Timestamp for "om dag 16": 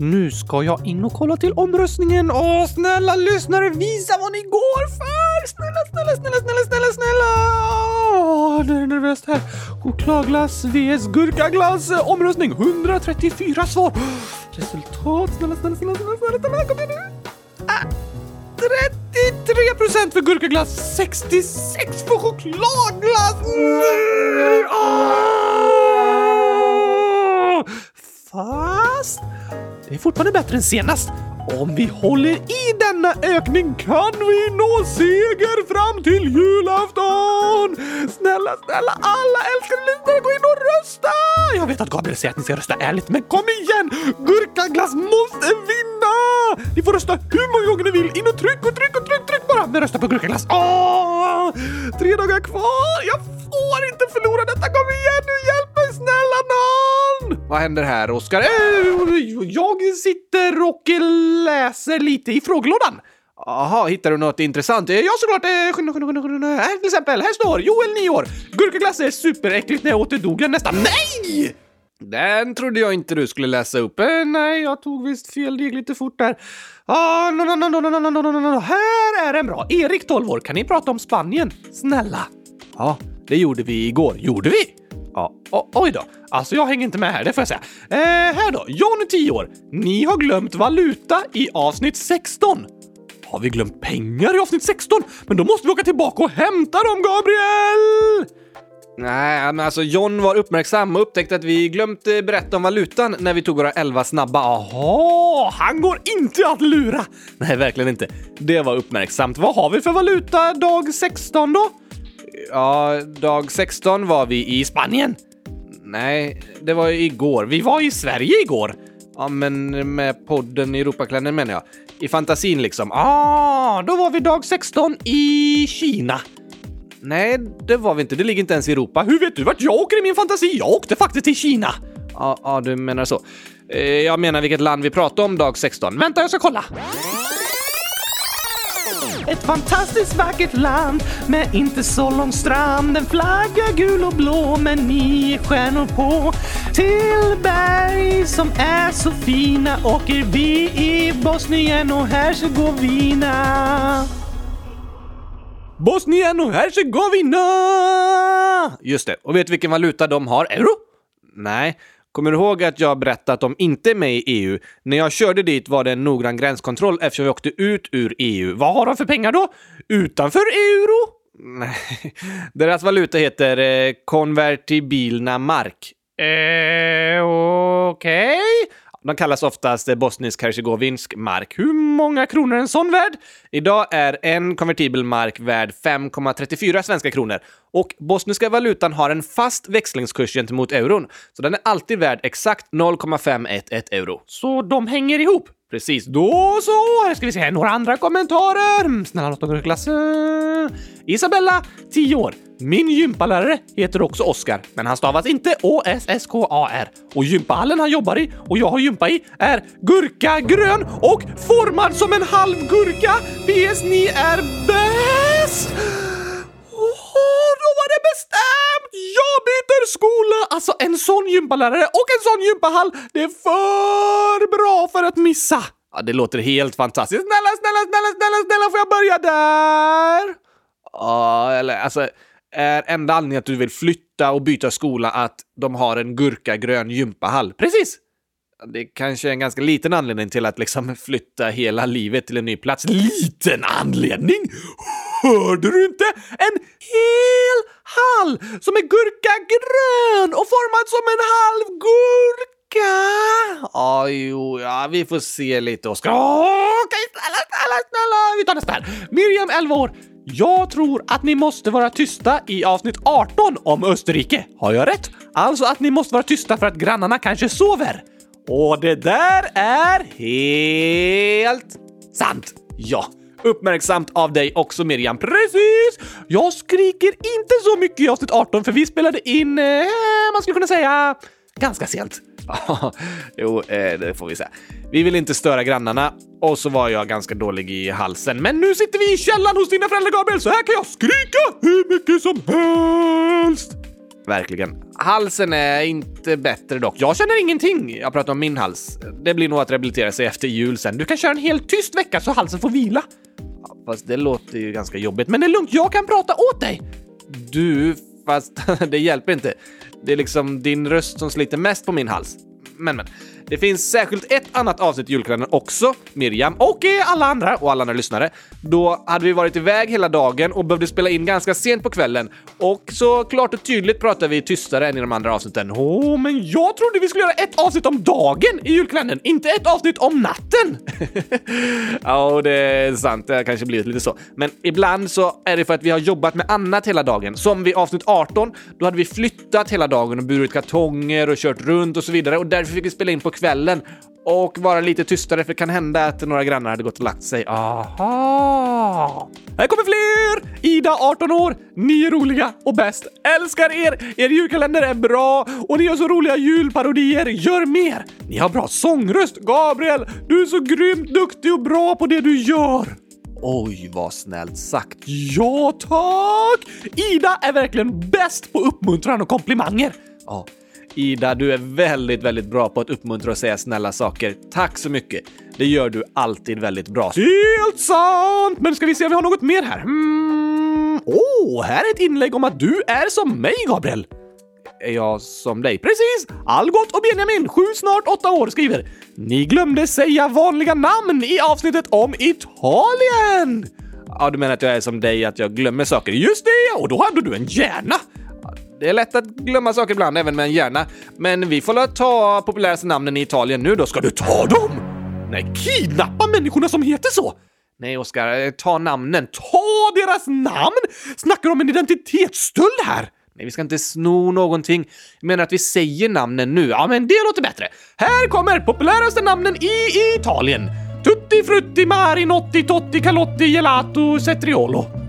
135.22-135.98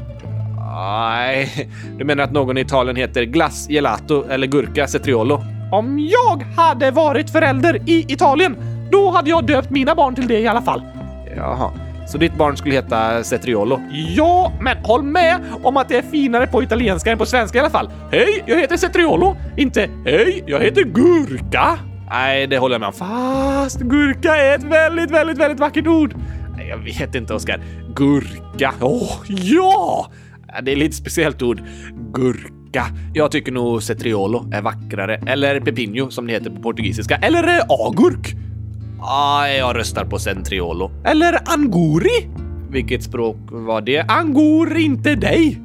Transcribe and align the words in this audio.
Nej, 0.75 1.69
du 1.97 2.05
menar 2.05 2.23
att 2.23 2.31
någon 2.31 2.57
i 2.57 2.61
Italien 2.61 2.95
heter 2.95 3.23
glass 3.23 3.69
gelato 3.69 4.25
eller 4.29 4.47
gurka 4.47 4.87
cetriolo? 4.87 5.41
Om 5.71 5.99
jag 5.99 6.43
hade 6.57 6.91
varit 6.91 7.29
förälder 7.29 7.89
i 7.89 8.05
Italien, 8.13 8.55
då 8.91 9.11
hade 9.11 9.29
jag 9.29 9.45
döpt 9.45 9.69
mina 9.69 9.95
barn 9.95 10.15
till 10.15 10.27
det 10.27 10.39
i 10.39 10.47
alla 10.47 10.61
fall. 10.61 10.81
Jaha, 11.35 11.71
så 12.07 12.17
ditt 12.17 12.35
barn 12.35 12.57
skulle 12.57 12.75
heta 12.75 13.23
cetriolo? 13.23 13.81
Ja, 14.15 14.51
men 14.61 14.77
håll 14.77 15.03
med 15.03 15.39
om 15.63 15.77
att 15.77 15.89
det 15.89 15.97
är 15.97 16.01
finare 16.01 16.47
på 16.47 16.63
italienska 16.63 17.11
än 17.11 17.17
på 17.17 17.25
svenska 17.25 17.57
i 17.57 17.61
alla 17.61 17.69
fall. 17.69 17.89
Hej, 18.11 18.43
jag 18.45 18.59
heter 18.59 18.77
cetriolo, 18.77 19.35
inte 19.57 19.89
hej, 20.05 20.43
jag 20.47 20.59
heter 20.59 20.83
gurka. 20.83 21.77
Nej, 22.09 22.47
det 22.47 22.57
håller 22.57 22.73
jag 22.73 22.79
med 22.79 22.87
om. 22.87 22.93
Fast 22.93 23.79
gurka 23.79 24.35
är 24.35 24.55
ett 24.55 24.63
väldigt, 24.63 25.11
väldigt, 25.11 25.37
väldigt 25.37 25.59
vackert 25.59 25.87
ord. 25.87 26.15
Nej, 26.57 26.67
jag 26.67 26.77
vet 26.77 27.15
inte, 27.15 27.33
Oskar. 27.33 27.61
Gurka. 27.95 28.73
Åh, 28.81 29.03
oh, 29.03 29.11
ja! 29.27 30.07
Det 30.61 30.71
är 30.71 30.75
lite 30.75 30.95
speciellt 30.95 31.41
ord. 31.41 31.61
Gurka. 32.13 32.85
Jag 33.13 33.31
tycker 33.31 33.51
nog 33.51 33.83
cetriolo 33.83 34.50
är 34.53 34.61
vackrare. 34.61 35.21
Eller 35.27 35.59
pepinho 35.59 36.09
som 36.11 36.27
det 36.27 36.33
heter 36.33 36.50
på 36.50 36.61
portugisiska. 36.61 37.15
Eller 37.15 37.47
eh, 37.47 37.65
agurk. 37.69 38.35
Ah, 39.01 39.47
jag 39.47 39.75
röstar 39.75 40.05
på 40.05 40.19
centriolo. 40.19 40.91
Eller 41.05 41.39
anguri. 41.45 42.29
Vilket 42.69 43.03
språk 43.03 43.38
var 43.51 43.81
det? 43.81 44.00
Angor 44.00 44.77
inte 44.77 45.15
dig! 45.15 45.61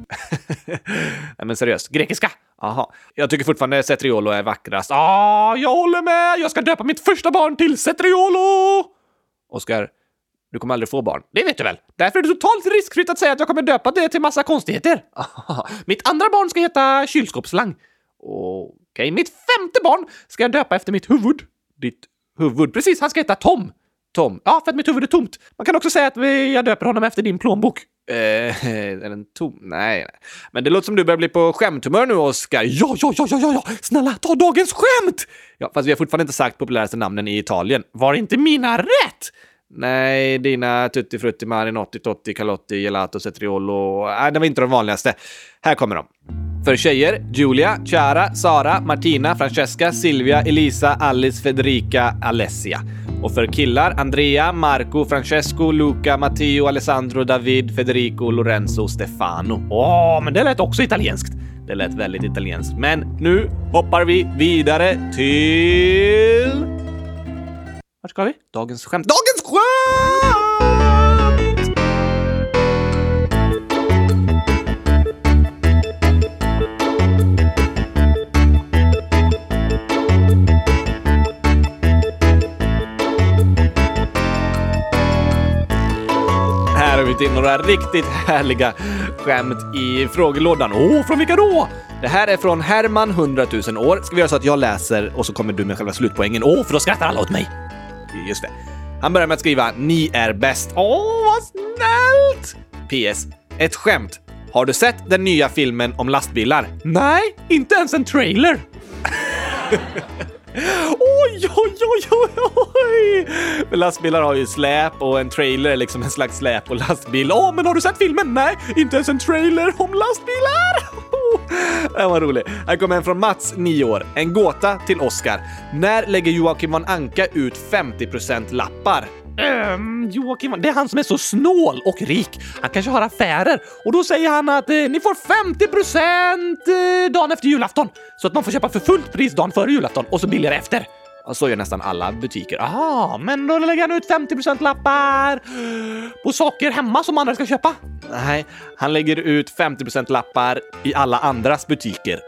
Nej 0.65 1.45
men 1.45 1.55
seriöst, 1.55 1.89
grekiska? 1.89 2.31
Aha. 2.61 2.93
Jag 3.15 3.29
tycker 3.29 3.45
fortfarande 3.45 3.83
Cetriolo 3.83 4.31
är 4.31 4.43
vackrast. 4.43 4.91
Ah, 4.91 5.55
jag 5.55 5.69
håller 5.69 6.01
med! 6.01 6.43
Jag 6.43 6.51
ska 6.51 6.61
döpa 6.61 6.83
mitt 6.83 6.99
första 6.99 7.31
barn 7.31 7.55
till 7.55 7.77
Cetriolo! 7.77 8.85
Oskar, 9.51 9.89
du 10.51 10.59
kommer 10.59 10.73
aldrig 10.73 10.89
få 10.89 11.01
barn. 11.01 11.21
Det 11.33 11.43
vet 11.43 11.57
du 11.57 11.63
väl? 11.63 11.77
Därför 11.97 12.19
är 12.19 12.23
det 12.23 12.29
totalt 12.29 12.65
riskfritt 12.65 13.09
att 13.09 13.19
säga 13.19 13.31
att 13.31 13.39
jag 13.39 13.47
kommer 13.47 13.61
döpa 13.61 13.91
det 13.91 14.09
till 14.09 14.21
massa 14.21 14.43
konstigheter. 14.43 15.03
mitt 15.85 16.09
andra 16.09 16.29
barn 16.31 16.49
ska 16.49 16.59
heta 16.59 17.07
kylskåpsslang. 17.07 17.75
Okej, 18.19 18.73
okay. 18.93 19.11
mitt 19.11 19.29
femte 19.29 19.79
barn 19.83 20.05
ska 20.27 20.43
jag 20.43 20.51
döpa 20.51 20.75
efter 20.75 20.91
mitt 20.91 21.09
huvud. 21.09 21.41
Ditt 21.81 21.99
huvud? 22.37 22.73
Precis, 22.73 23.01
han 23.01 23.09
ska 23.09 23.19
heta 23.19 23.35
Tom. 23.35 23.71
Tom. 24.15 24.41
Ja, 24.43 24.61
för 24.65 24.71
att 24.71 24.75
mitt 24.75 24.87
huvud 24.87 25.03
är 25.03 25.07
tomt. 25.07 25.39
Man 25.57 25.65
kan 25.65 25.75
också 25.75 25.89
säga 25.89 26.07
att 26.07 26.17
jag 26.53 26.65
döper 26.65 26.85
honom 26.85 27.03
efter 27.03 27.21
din 27.21 27.39
plånbok. 27.39 27.79
Eh, 28.09 28.15
är 28.65 29.09
den 29.09 29.25
tom? 29.25 29.59
Nej, 29.61 29.99
nej. 29.99 30.19
Men 30.51 30.63
det 30.63 30.69
låter 30.69 30.85
som 30.85 30.95
du 30.95 31.03
börjar 31.03 31.17
bli 31.17 31.29
på 31.29 31.53
skämthumör 31.53 32.05
nu, 32.05 32.13
Oskar. 32.13 32.63
Ja, 32.63 32.95
ja, 33.01 33.13
ja, 33.17 33.27
ja, 33.29 33.37
ja, 33.41 33.73
Snälla, 33.81 34.13
ta 34.21 34.35
dagens 34.35 34.73
skämt! 34.73 35.27
Ja, 35.57 35.71
fast 35.73 35.87
vi 35.87 35.91
har 35.91 35.97
fortfarande 35.97 36.21
inte 36.21 36.33
sagt 36.33 36.57
populäraste 36.57 36.97
namnen 36.97 37.27
i 37.27 37.37
Italien. 37.37 37.83
Var 37.91 38.13
inte 38.13 38.37
mina 38.37 38.77
rätt? 38.77 39.31
Nej, 39.71 40.37
dina 40.37 40.89
Tutti 40.89 41.19
Frutti 41.19 41.45
Marinotti 41.45 41.99
Totti 41.99 42.33
Calotti 42.33 42.81
Gelato 42.81 43.19
Cetriolo. 43.19 44.05
Nej, 44.05 44.31
det 44.31 44.39
var 44.39 44.45
inte 44.45 44.61
de 44.61 44.69
vanligaste. 44.69 45.13
Här 45.61 45.75
kommer 45.75 45.95
de. 45.95 46.05
För 46.65 46.75
tjejer, 46.75 47.25
Julia, 47.33 47.77
Chiara, 47.85 48.35
Sara, 48.35 48.81
Martina, 48.81 49.35
Francesca, 49.35 49.91
Silvia, 49.91 50.41
Elisa, 50.41 50.93
Alice, 50.93 51.43
Federica, 51.43 52.15
Alessia. 52.21 52.81
Och 53.23 53.33
för 53.33 53.45
killar, 53.47 53.93
Andrea, 53.97 54.53
Marco, 54.53 55.05
Francesco, 55.05 55.71
Luca, 55.71 56.17
Matteo, 56.17 56.67
Alessandro, 56.67 57.23
David, 57.23 57.75
Federico, 57.75 58.31
Lorenzo, 58.31 58.87
Stefano. 58.87 59.67
Åh, 59.69 60.23
men 60.23 60.33
det 60.33 60.43
lät 60.43 60.59
också 60.59 60.83
italienskt. 60.83 61.33
Det 61.67 61.75
lät 61.75 61.93
väldigt 61.93 62.23
italienskt. 62.23 62.77
Men 62.77 63.17
nu 63.19 63.49
hoppar 63.71 64.05
vi 64.05 64.27
vidare 64.37 65.11
till... 65.15 66.88
Vart 68.01 68.09
ska 68.11 68.23
vi? 68.23 68.33
Dagens 68.53 68.85
skämt. 68.85 69.07
Dagens 69.07 69.43
skämt! 69.43 69.59
Här 86.75 86.97
har 86.97 87.03
vi 87.03 87.17
till 87.17 87.31
några 87.31 87.57
riktigt 87.57 88.05
härliga 88.05 88.73
skämt 89.17 89.75
i 89.75 90.07
frågelådan. 90.07 90.73
Åh, 90.73 91.05
från 91.07 91.19
vilka 91.19 91.35
då? 91.35 91.67
Det 92.01 92.07
här 92.07 92.27
är 92.27 92.37
från 92.37 92.61
Herman 92.61 93.09
100 93.09 93.45
000 93.67 93.77
år. 93.77 94.01
Ska 94.03 94.15
vi 94.15 94.19
göra 94.19 94.29
så 94.29 94.35
att 94.35 94.43
jag 94.45 94.59
läser 94.59 95.13
och 95.15 95.25
så 95.25 95.33
kommer 95.33 95.53
du 95.53 95.65
med 95.65 95.77
själva 95.77 95.93
slutpoängen? 95.93 96.43
Åh, 96.43 96.63
för 96.63 96.73
då 96.73 96.79
skrattar 96.79 97.07
alla 97.07 97.21
åt 97.21 97.29
mig. 97.29 97.68
Just 98.27 98.41
det. 98.41 98.49
Han 99.01 99.13
börjar 99.13 99.27
med 99.27 99.35
att 99.35 99.39
skriva 99.39 99.71
“Ni 99.77 100.09
är 100.13 100.33
bäst”. 100.33 100.71
Åh, 100.75 101.25
vad 101.25 101.43
snällt! 101.43 102.55
PS. 102.89 103.27
Ett 103.57 103.75
skämt. 103.75 104.19
Har 104.51 104.65
du 104.65 104.73
sett 104.73 105.09
den 105.09 105.23
nya 105.23 105.49
filmen 105.49 105.93
om 105.97 106.09
lastbilar? 106.09 106.67
Nej, 106.83 107.21
inte 107.49 107.75
ens 107.75 107.93
en 107.93 108.05
trailer. 108.05 108.59
Oj, 110.99 111.49
oj, 111.55 111.73
oj, 111.81 112.07
oj, 112.11 112.29
oj! 112.55 113.27
Men 113.69 113.79
lastbilar 113.79 114.21
har 114.21 114.35
ju 114.35 114.45
släp 114.45 115.01
och 115.01 115.19
en 115.19 115.29
trailer 115.29 115.69
är 115.69 115.77
liksom 115.77 116.03
en 116.03 116.09
slags 116.09 116.37
släp 116.37 116.69
och 116.69 116.75
lastbil. 116.75 117.31
Åh, 117.31 117.53
men 117.53 117.65
har 117.65 117.73
du 117.73 117.81
sett 117.81 117.97
filmen? 117.97 118.33
Nej, 118.33 118.57
inte 118.75 118.95
ens 118.95 119.09
en 119.09 119.19
trailer 119.19 119.73
om 119.77 119.93
lastbilar! 119.93 120.89
Den 121.97 122.09
var 122.09 122.21
rolig. 122.21 122.43
Här 122.67 122.75
kommer 122.75 122.95
en 122.95 123.03
från 123.03 123.19
Mats, 123.19 123.53
9 123.57 123.83
år. 123.83 124.05
En 124.15 124.33
gåta 124.33 124.75
till 124.75 124.99
Oscar. 124.99 125.41
När 125.73 126.07
lägger 126.07 126.31
Joakim 126.31 126.71
von 126.71 126.85
Anka 126.85 127.25
ut 127.25 127.59
50%-lappar? 127.71 129.18
Um, 129.39 130.09
Joakim, 130.11 130.55
det 130.61 130.69
är 130.69 130.73
han 130.73 130.89
som 130.89 130.99
är 130.99 131.03
så 131.03 131.17
snål 131.17 131.81
och 131.85 132.01
rik. 132.01 132.29
Han 132.61 132.69
kanske 132.69 132.91
har 132.91 133.01
affärer 133.01 133.59
och 133.85 133.91
då 133.91 134.03
säger 134.03 134.29
han 134.29 134.49
att 134.49 134.69
eh, 134.69 134.75
ni 134.75 134.99
får 134.99 135.15
50 135.15 135.65
eh, 135.65 137.11
dagen 137.11 137.31
efter 137.31 137.47
julafton 137.47 137.89
så 138.17 138.27
att 138.27 138.33
man 138.33 138.43
får 138.43 138.51
köpa 138.51 138.69
för 138.69 138.79
fullt 138.79 139.11
pris 139.11 139.33
dagen 139.33 139.51
före 139.51 139.71
julafton 139.71 140.05
och 140.09 140.21
så 140.21 140.27
billigare 140.27 140.55
efter. 140.55 140.87
Så 141.33 141.49
gör 141.49 141.55
nästan 141.55 141.81
alla 141.81 142.11
butiker. 142.11 142.57
Ah, 142.61 143.17
men 143.17 143.47
då 143.47 143.59
lägger 143.59 143.81
han 143.81 143.91
ut 143.91 144.09
50% 144.09 144.63
lappar 144.63 145.39
på 146.23 146.33
saker 146.33 146.71
hemma 146.71 147.03
som 147.03 147.17
andra 147.17 147.35
ska 147.35 147.45
köpa. 147.45 147.75
Nej, 148.11 148.45
han 148.77 148.93
lägger 148.93 149.15
ut 149.15 149.57
50% 149.57 150.11
lappar 150.11 150.59
i 150.83 150.93
alla 150.93 151.17
andras 151.17 151.67
butiker. 151.67 152.19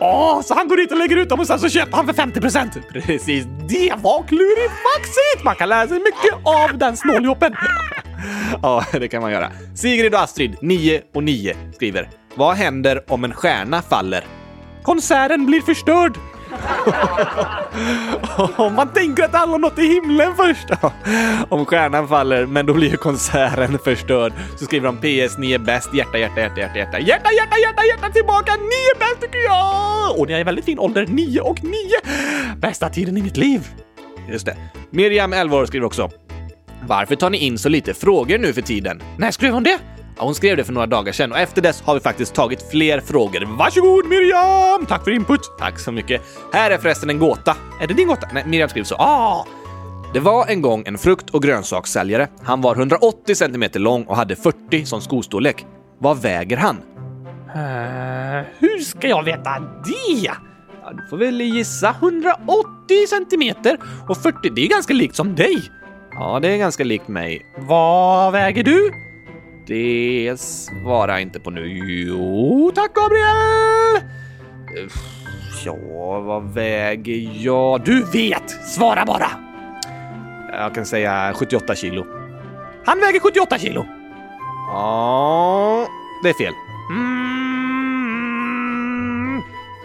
Åh, 0.00 0.42
så 0.42 0.54
han 0.54 0.68
går 0.68 0.76
dit 0.76 0.92
och 0.92 0.98
lägger 0.98 1.16
ut 1.16 1.28
dem 1.28 1.40
och 1.40 1.46
sen 1.46 1.58
så 1.58 1.68
köper 1.68 1.96
han 1.96 2.06
för 2.06 2.12
50 2.12 2.40
procent! 2.40 2.76
Precis. 2.92 3.44
Det 3.68 3.92
var 4.02 4.22
klurifaxigt! 4.22 5.44
Man 5.44 5.56
kan 5.56 5.68
lära 5.68 5.88
sig 5.88 5.98
mycket 5.98 6.34
av 6.44 6.78
den 6.78 6.96
snåljåpen. 6.96 7.54
Ja, 8.62 8.84
det 8.92 9.08
kan 9.08 9.22
man 9.22 9.32
göra. 9.32 9.50
Sigrid 9.74 10.14
och 10.14 10.20
Astrid, 10.20 10.56
9 10.62 11.02
och 11.14 11.24
9, 11.24 11.56
skriver. 11.74 12.08
Vad 12.34 12.54
händer 12.56 13.12
om 13.12 13.24
en 13.24 13.32
stjärna 13.32 13.82
faller? 13.82 14.24
Konserten 14.82 15.46
blir 15.46 15.60
förstörd. 15.60 16.12
Man 18.76 18.88
tänker 18.88 19.24
att 19.24 19.34
alla 19.34 19.56
nått 19.56 19.78
i 19.78 19.86
himlen 19.86 20.34
först. 20.36 20.68
Om 21.48 21.66
stjärnan 21.66 22.08
faller, 22.08 22.46
men 22.46 22.66
då 22.66 22.74
blir 22.74 22.90
ju 22.90 22.96
konserten 22.96 23.78
förstörd. 23.78 24.32
Så 24.56 24.64
skriver 24.64 24.86
de 24.86 24.96
PS, 24.96 25.38
ni 25.38 25.52
är 25.52 25.58
bäst, 25.58 25.94
hjärta, 25.94 26.18
hjärta, 26.18 26.40
hjärta, 26.40 26.60
hjärta, 26.60 26.78
hjärta, 26.78 26.98
hjärta, 27.00 27.30
hjärta, 27.32 27.56
hjärta, 27.58 27.82
hjärta 27.84 28.12
tillbaka, 28.12 28.52
ni 28.54 28.80
är 28.94 28.98
bäst 28.98 29.20
tycker 29.20 29.38
jag! 29.38 30.18
Och 30.18 30.26
ni 30.26 30.32
är 30.32 30.40
i 30.40 30.44
väldigt 30.44 30.64
fin 30.64 30.78
ålder, 30.78 31.06
9 31.06 31.40
och 31.40 31.64
9. 31.64 31.72
Bästa 32.56 32.88
tiden 32.88 33.16
i 33.16 33.22
mitt 33.22 33.36
liv. 33.36 33.68
Just 34.28 34.46
det. 34.46 34.56
Miriam, 34.90 35.32
11 35.32 35.56
år, 35.56 35.66
skriver 35.66 35.86
också. 35.86 36.10
Varför 36.86 37.16
tar 37.16 37.30
ni 37.30 37.38
in 37.38 37.58
så 37.58 37.68
lite 37.68 37.94
frågor 37.94 38.38
nu 38.38 38.52
för 38.52 38.62
tiden? 38.62 39.02
När 39.18 39.30
skrev 39.30 39.52
hon 39.52 39.62
det? 39.62 39.78
Ja, 40.16 40.24
hon 40.24 40.34
skrev 40.34 40.56
det 40.56 40.64
för 40.64 40.72
några 40.72 40.86
dagar 40.86 41.12
sedan 41.12 41.32
och 41.32 41.38
efter 41.38 41.62
dess 41.62 41.82
har 41.82 41.94
vi 41.94 42.00
faktiskt 42.00 42.34
tagit 42.34 42.70
fler 42.70 43.00
frågor. 43.00 43.56
Varsågod 43.58 44.06
Miriam! 44.06 44.86
Tack 44.86 45.04
för 45.04 45.10
input! 45.10 45.40
Tack 45.58 45.78
så 45.78 45.92
mycket. 45.92 46.22
Här 46.52 46.70
är 46.70 46.78
förresten 46.78 47.10
en 47.10 47.18
gåta. 47.18 47.56
Är 47.80 47.86
det 47.86 47.94
din 47.94 48.08
gåta? 48.08 48.28
Nej, 48.32 48.44
Miriam 48.46 48.68
skriver 48.68 48.86
så. 48.86 48.94
Ah! 48.94 49.46
Det 50.14 50.20
var 50.20 50.46
en 50.46 50.62
gång 50.62 50.82
en 50.86 50.98
frukt 50.98 51.30
och 51.30 51.42
grönsakssäljare. 51.42 52.28
Han 52.42 52.60
var 52.60 52.76
180 52.76 53.34
cm 53.34 53.64
lång 53.74 54.04
och 54.04 54.16
hade 54.16 54.36
40 54.36 54.86
som 54.86 55.00
skostorlek. 55.00 55.66
Vad 55.98 56.22
väger 56.22 56.56
han? 56.56 56.76
Uh, 57.56 58.46
hur 58.58 58.78
ska 58.78 59.08
jag 59.08 59.22
veta 59.22 59.50
det? 59.84 60.30
Ja, 60.82 60.92
du 60.92 61.08
får 61.10 61.16
väl 61.16 61.40
gissa 61.40 61.94
180 62.00 63.06
centimeter 63.08 63.78
och 64.08 64.16
40, 64.16 64.50
det 64.50 64.64
är 64.64 64.68
ganska 64.68 64.94
likt 64.94 65.16
som 65.16 65.34
dig. 65.34 65.62
Ja, 66.12 66.38
det 66.42 66.48
är 66.48 66.56
ganska 66.56 66.84
likt 66.84 67.08
mig. 67.08 67.46
Vad 67.58 68.32
väger 68.32 68.64
du? 68.64 69.03
Det 69.66 70.40
svarar 70.40 71.12
jag 71.12 71.22
inte 71.22 71.40
på 71.40 71.50
nu. 71.50 71.66
Jo, 71.66 72.72
tack 72.74 72.94
Gabriel! 72.94 74.02
Ja, 75.64 76.20
vad 76.20 76.54
väger 76.54 77.30
jag? 77.44 77.84
Du 77.84 78.04
vet! 78.04 78.50
Svara 78.50 79.04
bara! 79.04 79.26
Jag 80.52 80.74
kan 80.74 80.86
säga 80.86 81.32
78 81.34 81.74
kilo. 81.74 82.06
Han 82.86 83.00
väger 83.00 83.20
78 83.20 83.58
kilo. 83.58 83.86
Ja, 84.72 85.86
det 86.22 86.28
är 86.28 86.34
fel. 86.34 86.52
Mm. 86.90 87.34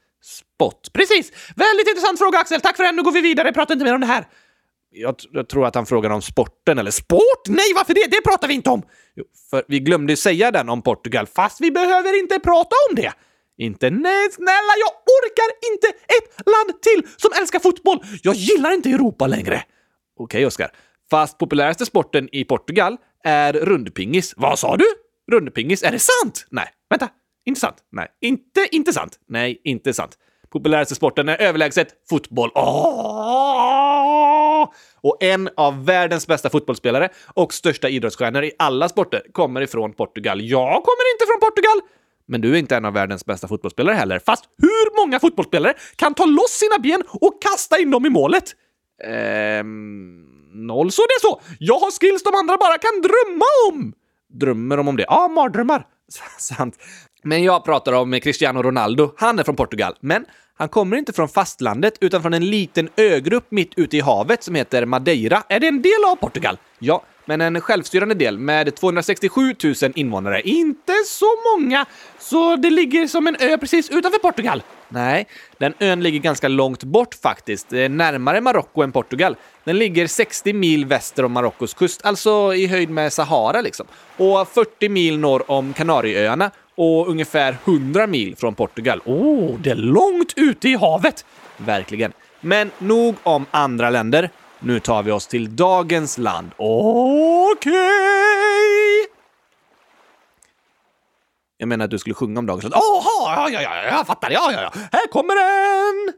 Spott. 0.61 0.93
Precis! 0.93 1.31
Väldigt 1.55 1.87
intressant 1.87 2.19
fråga 2.19 2.39
Axel, 2.39 2.61
tack 2.61 2.77
för 2.77 2.83
den. 2.83 2.95
Nu 2.95 3.03
går 3.03 3.11
vi 3.11 3.21
vidare, 3.21 3.53
prata 3.53 3.73
inte 3.73 3.85
mer 3.85 3.95
om 3.95 4.01
det 4.01 4.07
här. 4.07 4.27
Jag, 4.91 5.15
jag 5.31 5.49
tror 5.49 5.65
att 5.65 5.75
han 5.75 5.85
frågar 5.85 6.09
om 6.09 6.21
sporten, 6.21 6.79
eller 6.79 6.91
sport? 6.91 7.43
Nej, 7.47 7.73
varför 7.75 7.93
det? 7.93 8.07
Det 8.11 8.21
pratar 8.21 8.47
vi 8.47 8.53
inte 8.53 8.69
om! 8.69 8.81
Jo, 9.15 9.23
för 9.49 9.63
vi 9.67 9.79
glömde 9.79 10.15
säga 10.15 10.51
den 10.51 10.69
om 10.69 10.81
Portugal, 10.81 11.27
fast 11.27 11.61
vi 11.61 11.71
behöver 11.71 12.19
inte 12.19 12.39
prata 12.39 12.75
om 12.89 12.95
det. 12.95 13.11
Inte 13.57 13.89
nej, 13.89 14.31
snälla, 14.31 14.73
jag 14.79 14.91
orkar 15.17 15.71
inte 15.71 15.87
ett 15.87 16.45
land 16.45 16.81
till 16.81 17.11
som 17.17 17.31
älskar 17.41 17.59
fotboll! 17.59 18.03
Jag 18.23 18.35
gillar 18.35 18.71
inte 18.71 18.89
Europa 18.89 19.27
längre. 19.27 19.63
Okej, 20.19 20.37
okay, 20.37 20.45
Oskar. 20.45 20.71
Fast 21.09 21.37
populäraste 21.37 21.85
sporten 21.85 22.29
i 22.31 22.43
Portugal 22.43 22.97
är 23.23 23.53
rundpingis. 23.53 24.33
Vad 24.37 24.59
sa 24.59 24.77
du? 24.77 24.85
Rundpingis. 25.31 25.83
Är 25.83 25.91
det 25.91 25.99
sant? 25.99 26.45
Nej, 26.49 26.67
vänta. 26.89 27.09
Inte 27.45 27.59
sant? 27.59 27.77
Nej. 27.91 28.07
Inte 28.21 28.67
inte 28.71 28.93
sant? 28.93 29.19
Nej, 29.27 29.61
inte 29.63 29.93
sant. 29.93 30.17
Populäraste 30.51 30.95
sporten 30.95 31.29
är 31.29 31.41
överlägset 31.41 31.87
fotboll. 32.09 32.51
Oh! 32.55 34.01
Och 35.01 35.23
en 35.23 35.49
av 35.57 35.85
världens 35.85 36.27
bästa 36.27 36.49
fotbollsspelare 36.49 37.09
och 37.33 37.53
största 37.53 37.89
idrottsstjärnor 37.89 38.43
i 38.43 38.51
alla 38.59 38.89
sporter 38.89 39.21
kommer 39.31 39.61
ifrån 39.61 39.93
Portugal. 39.93 40.41
Jag 40.41 40.83
kommer 40.83 41.13
inte 41.13 41.25
från 41.25 41.39
Portugal! 41.39 41.81
Men 42.27 42.41
du 42.41 42.53
är 42.53 42.59
inte 42.59 42.75
en 42.75 42.85
av 42.85 42.93
världens 42.93 43.25
bästa 43.25 43.47
fotbollsspelare 43.47 43.95
heller. 43.95 44.19
Fast 44.19 44.45
hur 44.57 45.05
många 45.05 45.19
fotbollsspelare 45.19 45.73
kan 45.95 46.13
ta 46.13 46.25
loss 46.25 46.51
sina 46.51 46.79
ben 46.79 47.03
och 47.21 47.41
kasta 47.41 47.79
in 47.79 47.91
dem 47.91 48.05
i 48.05 48.09
målet? 48.09 48.43
Ehm... 49.03 50.27
Noll, 50.53 50.91
så 50.91 51.01
det 51.01 51.13
är 51.13 51.19
så! 51.19 51.41
Jag 51.59 51.79
har 51.79 51.91
skills 51.91 52.23
de 52.23 52.35
andra 52.35 52.57
bara 52.57 52.77
kan 52.77 53.01
drömma 53.01 53.45
om! 53.69 53.93
Drömmer 54.39 54.77
de 54.77 54.87
om 54.87 54.97
det? 54.97 55.05
Ja, 55.07 55.27
mardrömmar. 55.27 55.85
Sant. 56.37 56.77
Men 57.23 57.43
jag 57.43 57.65
pratar 57.65 57.93
om 57.93 58.19
Cristiano 58.19 58.61
Ronaldo. 58.61 59.13
Han 59.17 59.39
är 59.39 59.43
från 59.43 59.55
Portugal. 59.55 59.95
Men 59.99 60.25
han 60.57 60.69
kommer 60.69 60.97
inte 60.97 61.13
från 61.13 61.29
fastlandet 61.29 61.93
utan 62.01 62.21
från 62.21 62.33
en 62.33 62.49
liten 62.49 62.89
ögrupp 62.97 63.45
mitt 63.49 63.73
ute 63.77 63.97
i 63.97 63.99
havet 63.99 64.43
som 64.43 64.55
heter 64.55 64.85
Madeira. 64.85 65.43
Är 65.49 65.59
det 65.59 65.67
en 65.67 65.81
del 65.81 66.05
av 66.11 66.15
Portugal? 66.15 66.57
Ja, 66.79 67.03
men 67.25 67.41
en 67.41 67.61
självstyrande 67.61 68.15
del 68.15 68.37
med 68.37 68.75
267 68.75 69.55
000 69.63 69.75
invånare. 69.95 70.41
Inte 70.41 70.93
så 71.05 71.25
många, 71.53 71.85
så 72.19 72.55
det 72.55 72.69
ligger 72.69 73.07
som 73.07 73.27
en 73.27 73.35
ö 73.39 73.57
precis 73.57 73.89
utanför 73.89 74.19
Portugal. 74.19 74.63
Nej, 74.89 75.27
den 75.57 75.73
ön 75.79 76.03
ligger 76.03 76.19
ganska 76.19 76.47
långt 76.47 76.83
bort 76.83 77.15
faktiskt, 77.23 77.73
eh, 77.73 77.89
närmare 77.89 78.41
Marocko 78.41 78.81
än 78.81 78.91
Portugal. 78.91 79.35
Den 79.63 79.77
ligger 79.77 80.07
60 80.07 80.53
mil 80.53 80.85
väster 80.85 81.25
om 81.25 81.31
Marockos 81.31 81.73
kust, 81.73 82.05
alltså 82.05 82.53
i 82.53 82.67
höjd 82.67 82.89
med 82.89 83.13
Sahara 83.13 83.61
liksom. 83.61 83.87
Och 84.17 84.47
40 84.47 84.89
mil 84.89 85.19
norr 85.19 85.51
om 85.51 85.73
Kanarieöarna 85.73 86.51
och 86.81 87.09
ungefär 87.09 87.57
100 87.65 88.07
mil 88.07 88.35
från 88.35 88.55
Portugal. 88.55 89.01
Åh, 89.05 89.15
oh, 89.15 89.59
det 89.59 89.71
är 89.71 89.75
långt 89.75 90.33
ute 90.35 90.69
i 90.69 90.75
havet! 90.75 91.25
Verkligen. 91.57 92.13
Men 92.41 92.71
nog 92.77 93.15
om 93.23 93.45
andra 93.51 93.89
länder. 93.89 94.29
Nu 94.59 94.79
tar 94.79 95.03
vi 95.03 95.11
oss 95.11 95.27
till 95.27 95.55
dagens 95.55 96.17
land. 96.17 96.51
Okej! 96.57 97.51
Okay. 97.51 97.73
Jag 101.57 101.67
menar 101.67 101.85
att 101.85 101.91
du 101.91 101.99
skulle 101.99 102.13
sjunga 102.13 102.39
om 102.39 102.45
dagens 102.45 102.63
land. 102.63 102.73
Jaha, 102.75 103.49
ja, 103.49 103.49
ja, 103.49 103.61
ja, 103.61 103.97
jag 103.97 104.07
fattar. 104.07 104.31
Ja, 104.31 104.51
ja, 104.51 104.61
ja. 104.61 104.71
Här 104.91 105.07
kommer 105.07 105.35
den! 105.35 106.13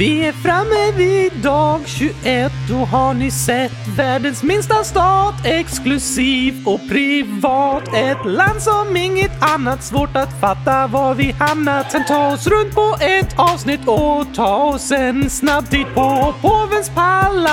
Vi 0.00 0.26
är 0.26 0.32
framme 0.32 0.92
vid 0.96 1.32
dag 1.42 1.80
21 1.86 2.52
och 2.70 2.88
har 2.88 3.14
ni 3.14 3.30
sett 3.30 3.88
världens 3.96 4.42
minsta 4.42 4.84
stat 4.84 5.34
exklusiv 5.44 6.68
och 6.68 6.80
privat. 6.88 7.94
Ett 7.94 8.24
land 8.24 8.62
som 8.62 8.96
inget 8.96 9.42
annat 9.42 9.84
svårt 9.84 10.16
att 10.16 10.40
fatta 10.40 10.86
var 10.86 11.14
vi 11.14 11.32
hamnat. 11.32 11.92
Sen 11.92 12.04
ta 12.08 12.32
oss 12.32 12.46
runt 12.46 12.74
på 12.74 12.96
ett 13.00 13.38
avsnitt 13.38 13.80
och 13.86 14.34
ta 14.34 14.56
oss 14.64 14.90
en 14.90 15.30
snabb 15.30 15.70
titt 15.70 15.94
på 15.94 16.34
påvens 16.42 16.90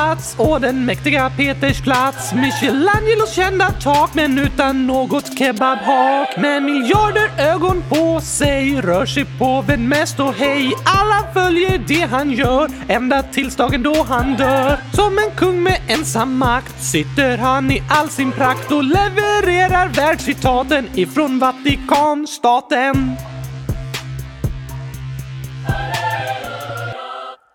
plats 0.08 0.36
och 0.38 0.62
den 0.62 0.86
mäktiga 0.86 1.30
Peters 1.30 1.82
plats. 1.82 2.34
Michelangelos 2.34 3.34
kända 3.36 3.72
tak 3.72 4.14
men 4.14 4.40
utan 4.40 4.88
något 4.88 5.38
kebabhak. 5.38 6.38
Med 6.38 6.64
miljarder 6.64 7.30
ögon 7.40 7.84
på 7.90 8.20
sig 8.22 8.82
rör 8.82 9.06
sig 9.06 9.26
påven 9.40 9.90
mest 9.90 10.20
och 10.20 10.34
hej, 10.34 10.74
alla 10.86 11.34
följer 11.34 11.78
det 11.88 12.02
han 12.12 12.32
gör 12.32 12.70
ända 12.88 13.24
tills 13.24 13.56
dagen 13.56 13.84
då 13.84 14.04
han 14.04 14.36
dör. 14.36 14.78
Som 14.94 15.18
en 15.18 15.36
kung 15.36 15.64
med 15.64 15.82
ensam 15.88 16.38
makt 16.38 16.84
sitter 16.84 17.38
han 17.38 17.72
i 17.72 17.84
all 17.90 18.10
sin 18.10 18.32
prakt 18.32 18.72
och 18.72 18.84
levererar 18.84 19.88
världscitaten 19.90 20.88
ifrån 20.96 21.40
Vatikanstaten. 21.40 23.18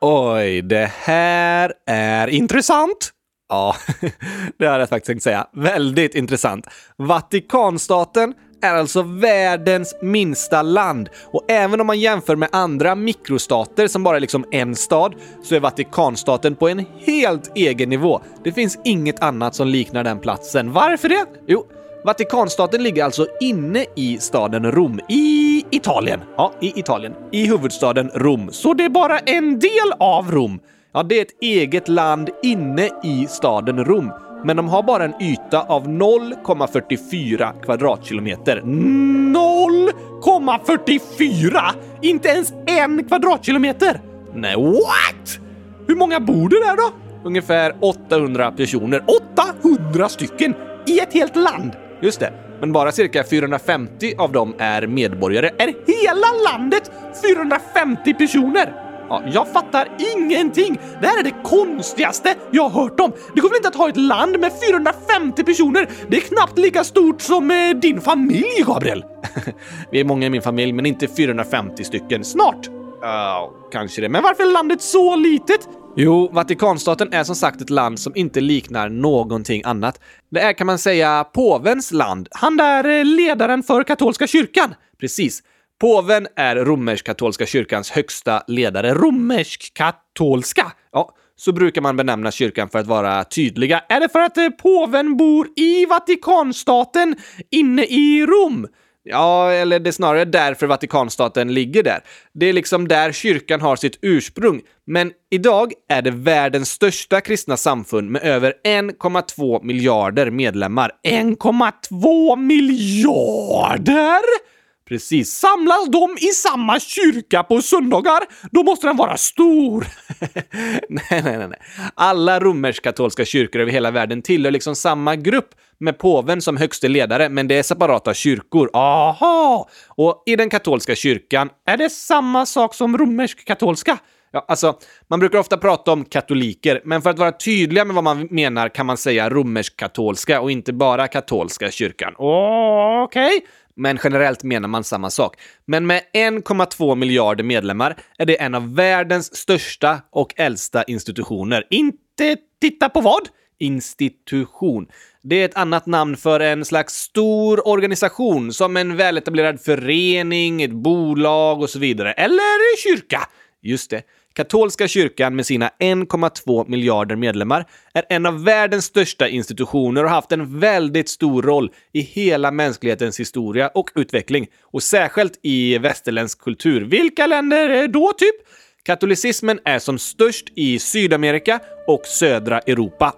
Oj, 0.05 0.63
det 0.63 0.91
här 0.99 1.73
är 1.87 2.29
intressant. 2.29 3.11
Ja, 3.49 3.77
det 4.59 4.67
hade 4.67 4.81
jag 4.81 4.89
faktiskt 4.89 5.07
tänkt 5.07 5.23
säga. 5.23 5.47
Väldigt 5.53 6.15
intressant. 6.15 6.67
Vatikanstaten 6.97 8.35
är 8.63 8.75
alltså 8.75 9.03
världens 9.03 9.95
minsta 10.03 10.63
land 10.63 11.09
och 11.27 11.51
även 11.51 11.81
om 11.81 11.87
man 11.87 12.01
jämför 12.01 12.37
med 12.37 12.49
andra 12.53 12.95
mikrostater 12.95 13.89
som 13.89 14.03
bara 14.03 14.17
är 14.17 14.21
liksom 14.21 14.45
en 14.51 14.75
stad 14.77 15.15
så 15.43 15.55
är 15.55 15.61
Vatikanstaten 15.61 16.55
på 16.55 16.69
en 16.69 16.87
helt 17.07 17.53
egen 17.55 17.89
nivå. 17.89 18.21
Det 18.45 18.53
finns 18.53 18.79
inget 18.85 19.23
annat 19.23 19.55
som 19.55 19.69
liknar 19.69 20.05
den 20.05 20.19
platsen. 20.19 20.73
Varför 20.73 21.09
det? 21.09 21.27
Jo, 21.47 21.67
Vatikanstaten 22.05 22.83
ligger 22.83 23.05
alltså 23.05 23.27
inne 23.41 23.85
i 23.97 24.19
staden 24.19 24.73
Rom 24.73 25.01
i 25.09 25.65
Italien. 25.71 26.21
Ja, 26.37 26.53
i 26.61 26.81
Italien. 26.81 27.15
I 27.33 27.47
huvudstaden 27.47 28.11
Rom. 28.15 28.49
Så 28.53 28.75
det 28.75 28.85
är 28.85 28.89
bara 28.89 29.19
en 29.19 29.59
del 29.59 29.93
av 29.99 30.31
Rom? 30.31 30.61
Ja, 30.93 31.03
det 31.03 31.19
är 31.19 31.23
ett 31.23 31.43
eget 31.43 31.89
land 31.89 32.31
inne 32.43 32.91
i 33.05 33.27
staden 33.29 33.85
Rom 33.85 34.11
men 34.45 34.57
de 34.57 34.69
har 34.69 34.83
bara 34.83 35.05
en 35.05 35.23
yta 35.23 35.61
av 35.61 35.89
0,44 35.89 37.63
kvadratkilometer. 37.63 38.61
0,44? 38.61 41.61
Inte 42.03 42.29
ens 42.29 42.53
en 42.67 43.05
kvadratkilometer? 43.05 44.01
Nej, 44.35 44.57
what? 44.57 45.39
Hur 45.87 45.97
många 45.97 46.21
bor 46.21 46.49
det 46.49 46.61
där 46.67 46.77
då? 46.77 46.91
Ungefär 47.25 47.75
800 47.81 48.53
personer. 48.53 49.05
800 49.77 50.09
stycken? 50.09 50.55
I 50.87 50.99
ett 50.99 51.13
helt 51.13 51.37
land? 51.37 51.73
Just 52.03 52.21
det. 52.21 52.33
Men 52.61 52.73
bara 52.73 52.93
cirka 52.93 53.25
450 53.25 54.15
av 54.19 54.33
dem 54.33 54.55
är 54.59 54.87
medborgare. 54.87 55.51
Är 55.59 55.67
hela 55.67 56.27
landet 56.51 56.91
450 57.25 58.15
personer? 58.15 58.73
Ja, 59.09 59.23
jag 59.33 59.49
fattar 59.49 59.89
ingenting! 60.17 60.81
Det 61.01 61.07
här 61.07 61.19
är 61.19 61.25
det 61.25 61.35
konstigaste 61.45 62.35
jag 62.51 62.69
har 62.69 62.83
hört 62.83 63.01
om! 63.01 63.13
Det 63.35 63.41
går 63.41 63.49
väl 63.49 63.57
inte 63.57 63.69
att 63.69 63.75
ha 63.75 63.89
ett 63.89 63.97
land 63.97 64.41
med 64.41 64.53
450 64.71 65.45
personer? 65.45 65.89
Det 66.09 66.17
är 66.17 66.21
knappt 66.21 66.59
lika 66.59 66.85
stort 66.85 67.21
som 67.21 67.51
eh, 67.51 67.71
din 67.71 68.01
familj, 68.01 68.65
Gabriel! 68.67 69.05
Vi 69.91 70.01
är 70.01 70.05
många 70.05 70.27
i 70.27 70.31
min 70.31 70.43
familj, 70.43 70.73
men 70.73 70.87
inte 70.87 71.09
450 71.09 71.85
stycken. 71.85 72.25
Snart! 72.25 72.69
Uh, 72.69 73.51
kanske 73.73 74.01
det. 74.01 74.09
Men 74.09 74.23
varför 74.23 74.43
är 74.43 74.53
landet 74.53 74.83
så 74.83 75.17
litet? 75.17 75.69
Jo, 75.97 76.31
Vatikanstaten 76.33 77.13
är 77.13 77.25
som 77.25 77.35
sagt 77.35 77.61
ett 77.61 77.71
land 77.71 78.01
som 78.01 78.13
inte 78.17 78.41
liknar 78.41 78.89
någonting 78.89 79.63
annat. 79.65 80.01
Det 80.31 80.41
är 80.41 80.53
kan 80.53 80.67
man 80.67 80.79
säga 80.79 81.25
påvens 81.25 81.93
land. 81.93 82.29
Han 82.31 82.57
där 82.57 83.05
ledaren 83.05 83.63
för 83.63 83.85
katolska 83.85 84.27
kyrkan. 84.27 84.75
Precis. 85.01 85.43
Påven 85.81 86.27
är 86.37 86.57
romersk-katolska 86.57 87.47
kyrkans 87.47 87.91
högsta 87.91 88.43
ledare. 88.47 88.95
Romersk-katolska? 88.95 90.73
Ja, 90.93 91.15
så 91.37 91.53
brukar 91.53 91.81
man 91.81 91.97
benämna 91.97 92.31
kyrkan 92.31 92.69
för 92.69 92.79
att 92.79 92.87
vara 92.87 93.25
tydliga. 93.25 93.83
Är 93.89 94.01
det 94.01 94.09
för 94.09 94.21
att 94.21 94.37
eh, 94.37 94.49
påven 94.49 95.17
bor 95.17 95.49
i 95.57 95.87
Vatikanstaten 95.87 97.17
inne 97.51 97.85
i 97.85 98.27
Rom? 98.27 98.67
Ja, 99.05 99.53
eller 99.53 99.79
det 99.81 99.91
är 99.91 99.93
snarare 99.93 100.25
därför 100.25 100.67
Vatikanstaten 100.67 101.55
ligger 101.55 101.83
där. 101.83 102.01
Det 102.33 102.47
är 102.47 102.53
liksom 102.53 102.89
där 102.89 103.13
kyrkan 103.13 103.61
har 103.61 103.77
sitt 103.77 103.99
ursprung. 104.03 104.61
Men 104.85 105.13
idag 105.31 105.73
är 105.89 106.03
det 106.03 106.11
världens 106.11 106.71
största 106.71 107.21
kristna 107.21 107.57
samfund 107.57 108.11
med 108.11 108.23
över 108.23 108.55
1,2 108.65 109.65
miljarder 109.65 110.31
medlemmar. 110.31 110.93
1,2 111.05 112.37
miljarder? 112.37 114.23
Precis. 114.89 115.33
Samlas 115.33 115.89
de 115.89 116.17
i 116.21 116.33
samma 116.33 116.81
kyrka 116.81 117.43
på 117.43 117.63
söndagar, 117.63 118.21
då 118.51 118.63
måste 118.63 118.87
den 118.87 118.97
vara 118.97 119.17
stor. 119.17 119.87
nej, 120.89 121.23
nej, 121.23 121.49
nej. 121.49 121.59
Alla 121.95 122.41
romersk-katolska 122.41 123.25
kyrkor 123.25 123.61
över 123.61 123.73
hela 123.73 123.91
världen 123.91 124.23
tillhör 124.23 124.51
liksom 124.51 124.77
samma 124.77 125.17
grupp 125.17 125.49
med 125.79 125.99
påven 125.99 126.41
som 126.41 126.57
högste 126.57 126.89
ledare, 126.89 127.29
men 127.29 127.49
det 127.49 127.59
är 127.59 127.63
separata 127.63 128.15
kyrkor. 128.15 128.71
Aha! 128.73 129.69
Och 129.89 130.23
i 130.27 130.37
den 130.37 130.51
katolska 130.51 130.95
kyrkan 130.95 131.51
är 131.67 131.77
det 131.77 131.91
samma 131.91 132.47
sak 132.47 132.75
som 132.75 132.99
romersk-katolska. 132.99 133.99
Ja, 134.35 134.45
alltså, 134.49 134.79
man 135.11 135.21
brukar 135.21 135.39
ofta 135.39 135.57
prata 135.57 135.93
om 135.93 136.05
katoliker, 136.05 136.81
men 136.85 137.03
för 137.03 137.11
att 137.11 137.19
vara 137.19 137.33
tydliga 137.33 137.85
med 137.85 137.95
vad 137.95 138.05
man 138.05 138.29
menar 138.31 138.69
kan 138.69 138.87
man 138.87 138.97
säga 138.97 139.31
romersk-katolska 139.31 140.41
och 140.41 140.51
inte 140.51 140.73
bara 140.73 141.09
katolska 141.09 141.71
kyrkan. 141.71 142.15
Okej. 142.17 143.37
Okay 143.37 143.41
men 143.77 143.99
generellt 144.05 144.43
menar 144.43 144.69
man 144.69 144.85
samma 144.85 145.11
sak. 145.11 145.37
Men 145.65 145.87
med 145.87 146.03
1,2 146.15 146.95
miljarder 146.95 147.45
medlemmar 147.45 147.97
är 148.19 148.27
det 148.27 148.41
en 148.41 148.55
av 148.55 148.75
världens 148.75 149.37
största 149.37 150.01
och 150.11 150.35
äldsta 150.37 150.83
institutioner. 150.83 151.67
Inte 151.71 152.37
titta 152.61 152.89
på 152.89 153.01
vad? 153.01 153.29
Institution. 153.59 154.87
Det 155.23 155.37
är 155.37 155.45
ett 155.45 155.57
annat 155.57 155.87
namn 155.87 156.17
för 156.17 156.41
en 156.41 156.65
slags 156.65 156.95
stor 156.95 157.69
organisation 157.69 158.53
som 158.53 158.77
en 158.77 158.97
väletablerad 158.97 159.61
förening, 159.61 160.63
ett 160.63 160.73
bolag 160.73 161.61
och 161.63 161.71
så 161.71 161.79
vidare. 161.79 162.13
Eller 162.13 162.83
kyrka. 162.83 163.29
Just 163.63 163.91
det. 163.91 164.03
Katolska 164.35 164.89
kyrkan 164.89 165.37
med 165.37 165.47
sina 165.47 165.71
1,2 165.79 166.69
miljarder 166.69 167.17
medlemmar 167.17 167.67
är 167.95 168.05
en 168.09 168.27
av 168.27 168.45
världens 168.45 168.85
största 168.85 169.29
institutioner 169.29 170.05
och 170.05 170.11
har 170.11 170.17
haft 170.17 170.33
en 170.33 170.61
väldigt 170.61 171.09
stor 171.09 171.43
roll 171.43 171.71
i 171.93 172.01
hela 172.01 172.51
mänsklighetens 172.51 173.21
historia 173.21 173.69
och 173.69 173.91
utveckling. 173.95 174.47
Och 174.63 174.83
särskilt 174.83 175.39
i 175.43 175.79
västerländsk 175.79 176.41
kultur. 176.41 176.81
Vilka 176.81 177.27
länder 177.27 177.89
då, 177.89 178.13
typ? 178.19 178.35
Katolicismen 178.85 179.61
är 179.65 179.79
som 179.79 179.99
störst 179.99 180.47
i 180.55 180.79
Sydamerika 180.79 181.61
och 181.87 182.07
södra 182.07 182.59
Europa. 182.59 183.15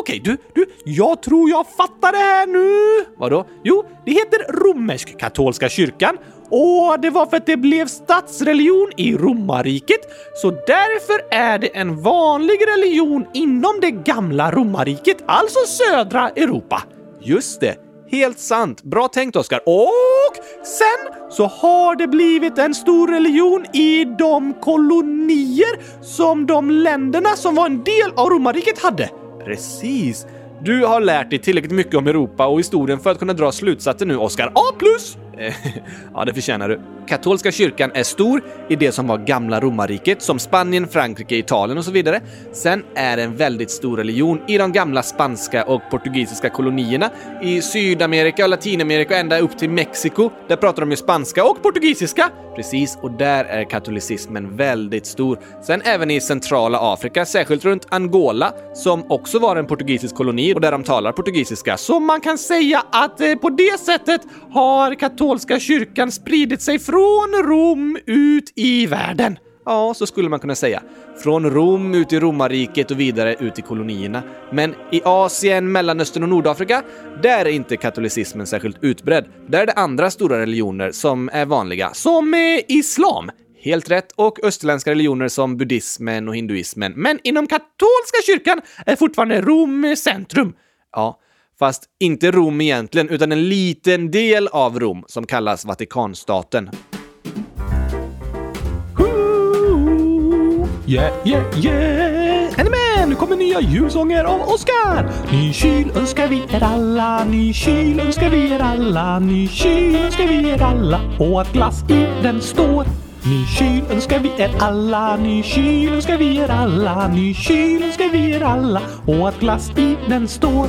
Okej, 0.00 0.20
du, 0.24 0.36
du, 0.54 0.66
jag 0.84 1.22
tror 1.22 1.50
jag 1.50 1.66
fattar 1.76 2.12
det 2.12 2.18
här 2.18 2.46
nu. 2.46 3.04
Vadå? 3.18 3.46
Jo, 3.64 3.84
det 4.06 4.12
heter 4.12 4.52
romersk-katolska 4.52 5.68
kyrkan 5.68 6.18
och 6.54 7.00
det 7.00 7.10
var 7.10 7.26
för 7.26 7.36
att 7.36 7.46
det 7.46 7.56
blev 7.56 7.86
statsreligion 7.86 8.90
i 8.96 9.16
romarriket, 9.16 10.00
så 10.34 10.50
därför 10.50 11.34
är 11.34 11.58
det 11.58 11.66
en 11.66 12.02
vanlig 12.02 12.58
religion 12.66 13.26
inom 13.34 13.80
det 13.80 13.90
gamla 13.90 14.50
romarriket, 14.50 15.16
alltså 15.26 15.58
södra 15.66 16.28
Europa. 16.28 16.82
Just 17.20 17.60
det. 17.60 17.76
Helt 18.10 18.38
sant. 18.38 18.82
Bra 18.82 19.08
tänkt, 19.08 19.36
Oskar. 19.36 19.60
Och 19.66 20.36
sen 20.64 21.30
så 21.30 21.46
har 21.46 21.96
det 21.96 22.08
blivit 22.08 22.58
en 22.58 22.74
stor 22.74 23.08
religion 23.08 23.64
i 23.72 24.04
de 24.04 24.54
kolonier 24.54 26.04
som 26.04 26.46
de 26.46 26.70
länderna 26.70 27.28
som 27.36 27.54
var 27.54 27.66
en 27.66 27.84
del 27.84 28.10
av 28.16 28.30
romarriket 28.30 28.78
hade. 28.78 29.10
Precis. 29.44 30.26
Du 30.62 30.84
har 30.84 31.00
lärt 31.00 31.30
dig 31.30 31.38
tillräckligt 31.38 31.72
mycket 31.72 31.94
om 31.94 32.06
Europa 32.06 32.46
och 32.46 32.58
historien 32.58 33.00
för 33.00 33.10
att 33.10 33.18
kunna 33.18 33.32
dra 33.32 33.52
slutsatser 33.52 34.06
nu, 34.06 34.16
Oskar. 34.16 34.46
A 34.46 34.74
plus! 34.78 35.16
Eh, 35.38 35.54
ja, 36.14 36.24
det 36.24 36.34
förtjänar 36.34 36.68
du. 36.68 36.80
Katolska 37.08 37.52
kyrkan 37.52 37.90
är 37.94 38.02
stor 38.02 38.42
i 38.68 38.76
det 38.76 38.92
som 38.92 39.06
var 39.06 39.18
gamla 39.18 39.60
romarriket, 39.60 40.22
som 40.22 40.38
Spanien, 40.38 40.88
Frankrike, 40.88 41.36
Italien 41.36 41.78
och 41.78 41.84
så 41.84 41.90
vidare. 41.90 42.20
Sen 42.52 42.84
är 42.94 43.16
det 43.16 43.22
en 43.22 43.36
väldigt 43.36 43.70
stor 43.70 43.96
religion 43.96 44.40
i 44.48 44.58
de 44.58 44.72
gamla 44.72 45.02
spanska 45.02 45.64
och 45.64 45.82
portugisiska 45.90 46.50
kolonierna. 46.50 47.10
I 47.42 47.62
Sydamerika 47.62 48.44
och 48.44 48.50
Latinamerika 48.50 49.14
och 49.14 49.20
ända 49.20 49.38
upp 49.38 49.58
till 49.58 49.70
Mexiko. 49.70 50.30
Där 50.48 50.56
pratar 50.56 50.82
de 50.82 50.90
ju 50.90 50.96
spanska 50.96 51.44
och 51.44 51.62
portugisiska. 51.62 52.30
Precis, 52.56 52.98
och 53.02 53.10
där 53.10 53.44
är 53.44 53.70
katolicismen 53.70 54.56
väldigt 54.56 55.06
stor. 55.06 55.38
Sen 55.62 55.82
även 55.84 56.10
i 56.10 56.20
centrala 56.20 56.78
Afrika, 56.92 57.26
särskilt 57.26 57.64
runt 57.64 57.86
Angola, 57.88 58.52
som 58.74 59.10
också 59.10 59.38
var 59.38 59.56
en 59.56 59.66
portugisisk 59.66 60.14
koloni 60.14 60.54
och 60.54 60.60
där 60.60 60.72
de 60.72 60.82
talar 60.84 61.12
portugisiska. 61.12 61.76
Så 61.76 62.00
man 62.00 62.20
kan 62.20 62.38
säga 62.38 62.82
att 62.92 63.20
eh, 63.20 63.34
på 63.34 63.50
det 63.50 63.80
sättet 63.80 64.20
har 64.50 64.94
katolska 64.94 65.60
kyrkan 65.60 66.12
spridit 66.12 66.62
sig 66.62 66.78
från 66.78 66.93
från 66.94 67.42
Rom 67.42 67.98
ut 68.06 68.52
i 68.54 68.86
världen. 68.86 69.38
Ja, 69.64 69.94
så 69.94 70.06
skulle 70.06 70.28
man 70.28 70.40
kunna 70.40 70.54
säga. 70.54 70.82
Från 71.22 71.50
Rom 71.50 71.94
ut 71.94 72.12
i 72.12 72.20
romarriket 72.20 72.90
och 72.90 73.00
vidare 73.00 73.34
ut 73.40 73.58
i 73.58 73.62
kolonierna. 73.62 74.22
Men 74.52 74.74
i 74.92 75.00
Asien, 75.04 75.72
Mellanöstern 75.72 76.22
och 76.22 76.28
Nordafrika, 76.28 76.82
där 77.22 77.44
är 77.44 77.50
inte 77.50 77.76
katolicismen 77.76 78.46
särskilt 78.46 78.76
utbredd. 78.84 79.24
Där 79.48 79.62
är 79.62 79.66
det 79.66 79.72
andra 79.72 80.10
stora 80.10 80.40
religioner 80.40 80.90
som 80.92 81.30
är 81.32 81.46
vanliga, 81.46 81.90
som 81.94 82.34
är 82.34 82.62
islam. 82.68 83.30
Helt 83.62 83.90
rätt. 83.90 84.12
Och 84.16 84.44
österländska 84.44 84.90
religioner 84.90 85.28
som 85.28 85.56
buddhismen 85.56 86.28
och 86.28 86.36
hinduismen. 86.36 86.92
Men 86.96 87.18
inom 87.22 87.46
katolska 87.46 88.22
kyrkan 88.26 88.60
är 88.86 88.96
fortfarande 88.96 89.40
Rom 89.40 89.96
centrum. 89.96 90.52
Ja, 90.92 91.20
fast 91.64 91.84
inte 92.00 92.30
Rom 92.30 92.60
egentligen, 92.60 93.08
utan 93.08 93.32
en 93.32 93.48
liten 93.48 94.10
del 94.10 94.48
av 94.48 94.80
Rom 94.80 95.04
som 95.06 95.26
kallas 95.26 95.64
Vatikanstaten. 95.64 96.70
Yeah, 100.86 101.12
yeah, 101.24 101.64
yeah! 101.64 102.60
Är 102.60 102.64
ni 102.64 102.70
med? 102.70 103.08
Nu 103.08 103.14
kommer 103.14 103.36
nya 103.36 103.60
julsånger 103.60 104.24
av 104.24 104.40
Oskar! 104.40 105.10
Ny 105.32 105.52
kyl 105.52 105.90
önskar 105.96 106.28
vi 106.28 106.42
er 106.52 106.62
alla, 106.62 107.24
ny 107.24 107.52
kyl 107.52 108.00
önskar 108.00 108.30
vi 108.30 108.52
er 108.52 108.60
alla, 108.60 109.18
ny 109.18 109.48
kyl 109.48 109.96
önskar 109.96 110.26
vi 110.26 110.50
er 110.50 110.62
alla 110.62 111.00
och 111.18 111.40
att 111.40 111.52
glass 111.52 111.84
i 111.90 112.06
den 112.22 112.42
står. 112.42 112.84
Ny 113.26 113.46
kyl 113.58 113.82
önskar 113.90 114.18
vi 114.18 114.32
er 114.38 114.50
alla, 114.58 115.16
ny 115.16 115.42
kyl 115.42 115.92
önskar 115.94 116.18
vi 116.18 116.36
er 116.36 116.48
alla, 116.48 117.08
ny 117.08 117.34
kyl 117.34 117.82
önskar 117.82 118.08
vi 118.12 118.30
er 118.32 118.42
alla 118.42 118.82
och 119.06 119.28
att 119.28 119.40
glass 119.40 119.70
i 119.78 119.96
den 120.08 120.28
står. 120.28 120.68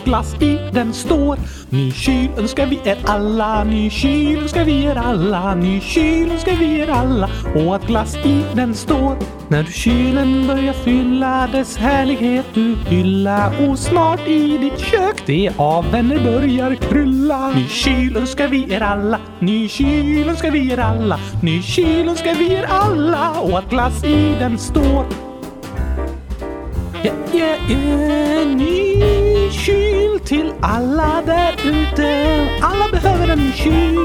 glass 0.05 0.35
i 0.41 0.59
den 0.73 0.93
står. 0.93 1.37
Ny 1.69 1.91
kyl 1.91 2.29
önskar 2.37 2.65
vi 2.65 2.79
er 2.85 2.97
alla, 3.05 3.63
ny 3.63 3.89
kyl 3.89 4.41
önskar 4.41 4.65
vi 4.65 4.85
er 4.85 4.95
alla, 4.95 5.55
ny 5.55 5.79
kyl 5.79 6.31
önskar 6.31 6.55
vi 6.59 6.79
er 6.79 6.89
alla 6.89 7.29
och 7.55 7.75
att 7.75 7.87
glass 7.87 8.15
i 8.15 8.43
den 8.55 8.73
står. 8.75 9.15
När 9.47 9.63
du 9.63 9.71
kylen 9.71 10.47
börjar 10.47 10.73
fylla 10.73 11.47
dess 11.51 11.77
härlighet 11.77 12.45
du 12.53 12.75
hylla 12.87 13.53
och 13.67 13.79
snart 13.79 14.27
i 14.27 14.57
ditt 14.57 14.79
kök 14.79 15.23
det 15.25 15.51
av 15.57 15.91
vänner 15.91 16.19
börjar 16.23 16.75
krylla. 16.75 17.49
Ny 17.55 17.67
kyl 17.67 18.17
önskar 18.17 18.47
vi 18.47 18.73
er 18.73 18.81
alla, 18.81 19.19
ny 19.39 19.67
kyl 19.67 20.29
önskar 20.29 20.51
vi 20.51 20.71
er 20.71 20.77
alla, 20.77 21.19
ny 21.43 21.61
kyl 21.61 22.09
önskar 22.09 22.35
vi 22.35 22.53
er 22.53 22.65
alla 22.69 23.31
och 23.41 23.57
att 23.57 23.69
glass 23.69 24.03
i 24.03 24.35
den 24.39 24.57
står. 24.57 25.05
Yeah, 27.03 27.15
yeah, 27.33 27.71
yeah, 27.71 28.45
ny 28.45 29.30
kyl 29.51 30.19
till 30.19 30.53
alla 30.61 31.21
där 31.25 31.53
ute. 31.65 32.47
Alla 32.61 32.89
behöver 32.91 33.27
en 33.27 33.51
kyl. 33.53 34.01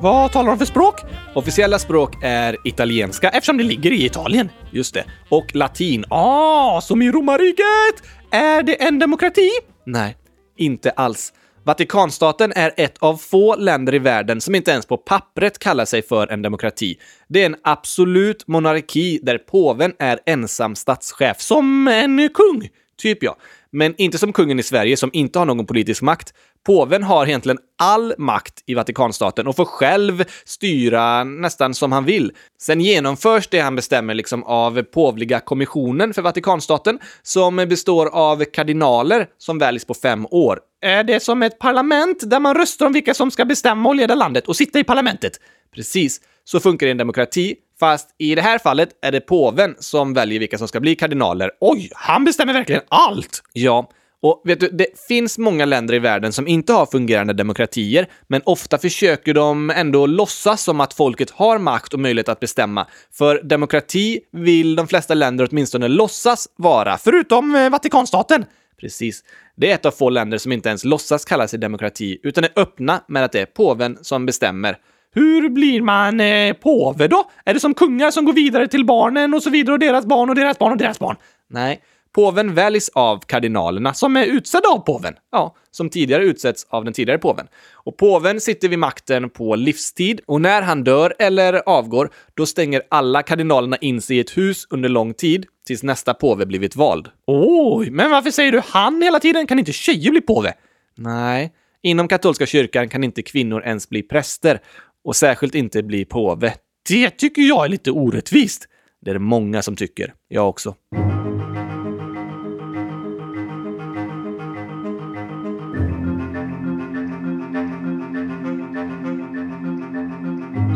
Vad 0.00 0.32
talar 0.32 0.50
de 0.50 0.58
för 0.58 0.64
språk? 0.64 1.15
Officiella 1.36 1.78
språk 1.78 2.14
är 2.22 2.56
italienska 2.64 3.28
Eftersom 3.28 3.56
det 3.56 3.64
ligger 3.64 3.92
i 3.92 4.04
Italien. 4.04 4.50
Just 4.70 4.94
det. 4.94 5.04
Och 5.28 5.54
latin. 5.54 6.04
Ah, 6.08 6.80
som 6.80 7.02
i 7.02 7.10
romarriket! 7.10 8.02
Är 8.30 8.62
det 8.62 8.82
en 8.82 8.98
demokrati? 8.98 9.50
Nej, 9.86 10.16
inte 10.56 10.90
alls. 10.90 11.32
Vatikanstaten 11.64 12.52
är 12.52 12.72
ett 12.76 12.98
av 12.98 13.16
få 13.16 13.56
länder 13.56 13.94
i 13.94 13.98
världen 13.98 14.40
som 14.40 14.54
inte 14.54 14.70
ens 14.70 14.86
på 14.86 14.96
pappret 14.96 15.58
kallar 15.58 15.84
sig 15.84 16.02
för 16.02 16.26
en 16.26 16.42
demokrati. 16.42 16.98
Det 17.28 17.42
är 17.42 17.46
en 17.46 17.56
absolut 17.64 18.48
monarki 18.48 19.20
där 19.22 19.38
påven 19.38 19.92
är 19.98 20.18
ensam 20.26 20.74
statschef. 20.74 21.40
Som 21.40 21.88
en 21.88 22.28
kung? 22.28 22.68
Typ 23.02 23.22
ja. 23.22 23.36
Men 23.70 23.94
inte 23.96 24.18
som 24.18 24.32
kungen 24.32 24.58
i 24.58 24.62
Sverige 24.62 24.96
som 24.96 25.10
inte 25.12 25.38
har 25.38 25.46
någon 25.46 25.66
politisk 25.66 26.02
makt. 26.02 26.34
Påven 26.66 27.02
har 27.02 27.26
egentligen 27.26 27.58
all 27.78 28.14
makt 28.18 28.62
i 28.66 28.74
Vatikanstaten 28.74 29.46
och 29.46 29.56
får 29.56 29.64
själv 29.64 30.24
styra 30.44 31.24
nästan 31.24 31.74
som 31.74 31.92
han 31.92 32.04
vill. 32.04 32.32
Sen 32.60 32.80
genomförs 32.80 33.48
det 33.48 33.60
han 33.60 33.76
bestämmer 33.76 34.14
liksom 34.14 34.42
av 34.44 34.82
påvliga 34.82 35.40
kommissionen 35.40 36.14
för 36.14 36.22
Vatikanstaten 36.22 36.98
som 37.22 37.56
består 37.56 38.06
av 38.06 38.44
kardinaler 38.44 39.26
som 39.38 39.58
väljs 39.58 39.84
på 39.84 39.94
fem 39.94 40.26
år. 40.30 40.60
Är 40.80 41.04
det 41.04 41.20
som 41.20 41.42
ett 41.42 41.58
parlament 41.58 42.30
där 42.30 42.40
man 42.40 42.54
röstar 42.54 42.86
om 42.86 42.92
vilka 42.92 43.14
som 43.14 43.30
ska 43.30 43.44
bestämma 43.44 43.88
och 43.88 43.96
leda 43.96 44.14
landet 44.14 44.48
och 44.48 44.56
sitta 44.56 44.78
i 44.78 44.84
parlamentet? 44.84 45.32
Precis, 45.74 46.20
så 46.44 46.60
funkar 46.60 46.86
det 46.86 46.88
i 46.88 46.90
en 46.90 46.96
demokrati. 46.96 47.56
Fast 47.80 48.14
i 48.18 48.34
det 48.34 48.42
här 48.42 48.58
fallet 48.58 48.88
är 49.02 49.12
det 49.12 49.20
påven 49.20 49.74
som 49.78 50.14
väljer 50.14 50.38
vilka 50.38 50.58
som 50.58 50.68
ska 50.68 50.80
bli 50.80 50.96
kardinaler. 50.96 51.50
Oj, 51.60 51.90
han 51.94 52.24
bestämmer 52.24 52.52
verkligen 52.52 52.82
allt! 52.88 53.42
Ja, 53.52 53.90
och 54.22 54.42
vet 54.44 54.60
du, 54.60 54.68
det 54.68 54.86
finns 55.08 55.38
många 55.38 55.64
länder 55.64 55.94
i 55.94 55.98
världen 55.98 56.32
som 56.32 56.48
inte 56.48 56.72
har 56.72 56.86
fungerande 56.86 57.32
demokratier, 57.32 58.08
men 58.26 58.42
ofta 58.44 58.78
försöker 58.78 59.34
de 59.34 59.70
ändå 59.70 60.06
låtsas 60.06 60.62
som 60.62 60.80
att 60.80 60.94
folket 60.94 61.30
har 61.30 61.58
makt 61.58 61.94
och 61.94 62.00
möjlighet 62.00 62.28
att 62.28 62.40
bestämma. 62.40 62.86
För 63.12 63.42
demokrati 63.42 64.20
vill 64.32 64.76
de 64.76 64.88
flesta 64.88 65.14
länder 65.14 65.48
åtminstone 65.50 65.88
låtsas 65.88 66.48
vara, 66.56 66.98
förutom 66.98 67.54
eh, 67.54 67.70
Vatikanstaten. 67.70 68.44
Precis. 68.80 69.24
Det 69.56 69.70
är 69.70 69.74
ett 69.74 69.86
av 69.86 69.90
få 69.90 70.10
länder 70.10 70.38
som 70.38 70.52
inte 70.52 70.68
ens 70.68 70.84
låtsas 70.84 71.24
kalla 71.24 71.48
sig 71.48 71.58
demokrati, 71.58 72.18
utan 72.22 72.44
är 72.44 72.50
öppna 72.56 73.00
med 73.08 73.24
att 73.24 73.32
det 73.32 73.40
är 73.40 73.46
påven 73.46 73.98
som 74.02 74.26
bestämmer. 74.26 74.78
Hur 75.16 75.48
blir 75.48 75.82
man 75.82 76.20
eh, 76.20 76.52
påve 76.52 77.08
då? 77.08 77.30
Är 77.44 77.54
det 77.54 77.60
som 77.60 77.74
kungar 77.74 78.10
som 78.10 78.24
går 78.24 78.32
vidare 78.32 78.68
till 78.68 78.84
barnen 78.84 79.34
och 79.34 79.42
så 79.42 79.50
vidare 79.50 79.72
och 79.72 79.78
deras 79.78 80.06
barn 80.06 80.28
och 80.28 80.34
deras 80.34 80.58
barn 80.58 80.72
och 80.72 80.78
deras 80.78 80.98
barn? 80.98 81.16
Nej, 81.50 81.80
Påven 82.16 82.54
väljs 82.54 82.88
av 82.94 83.18
kardinalerna 83.26 83.94
som 83.94 84.16
är 84.16 84.26
utsedda 84.26 84.68
av 84.68 84.78
påven. 84.78 85.14
Ja, 85.32 85.54
som 85.70 85.90
tidigare 85.90 86.24
utsetts 86.24 86.66
av 86.70 86.84
den 86.84 86.92
tidigare 86.92 87.18
påven. 87.18 87.46
Och 87.72 87.96
påven 87.96 88.40
sitter 88.40 88.68
vid 88.68 88.78
makten 88.78 89.30
på 89.30 89.56
livstid 89.56 90.20
och 90.26 90.40
när 90.40 90.62
han 90.62 90.84
dör 90.84 91.14
eller 91.18 91.62
avgår, 91.66 92.10
då 92.34 92.46
stänger 92.46 92.82
alla 92.88 93.22
kardinalerna 93.22 93.76
in 93.76 94.00
sig 94.00 94.16
i 94.16 94.20
ett 94.20 94.38
hus 94.38 94.66
under 94.70 94.88
lång 94.88 95.14
tid 95.14 95.46
tills 95.66 95.82
nästa 95.82 96.14
påve 96.14 96.46
blivit 96.46 96.76
vald. 96.76 97.08
Oj, 97.26 97.90
men 97.90 98.10
varför 98.10 98.30
säger 98.30 98.52
du 98.52 98.62
han 98.66 99.02
hela 99.02 99.20
tiden? 99.20 99.46
Kan 99.46 99.58
inte 99.58 99.72
tjejer 99.72 100.10
bli 100.10 100.20
påve? 100.20 100.54
Nej, 100.96 101.52
inom 101.82 102.08
katolska 102.08 102.46
kyrkan 102.46 102.88
kan 102.88 103.04
inte 103.04 103.22
kvinnor 103.22 103.62
ens 103.64 103.88
bli 103.88 104.02
präster 104.02 104.60
och 105.06 105.16
särskilt 105.16 105.54
inte 105.54 105.82
bli 105.82 106.04
påve. 106.04 106.54
Det 106.88 107.10
tycker 107.10 107.42
jag 107.42 107.64
är 107.64 107.68
lite 107.68 107.90
orättvist. 107.90 108.68
Det 109.00 109.10
är 109.10 109.14
det 109.14 109.20
många 109.20 109.62
som 109.62 109.76
tycker. 109.76 110.14
Jag 110.28 110.48
också. 110.48 110.74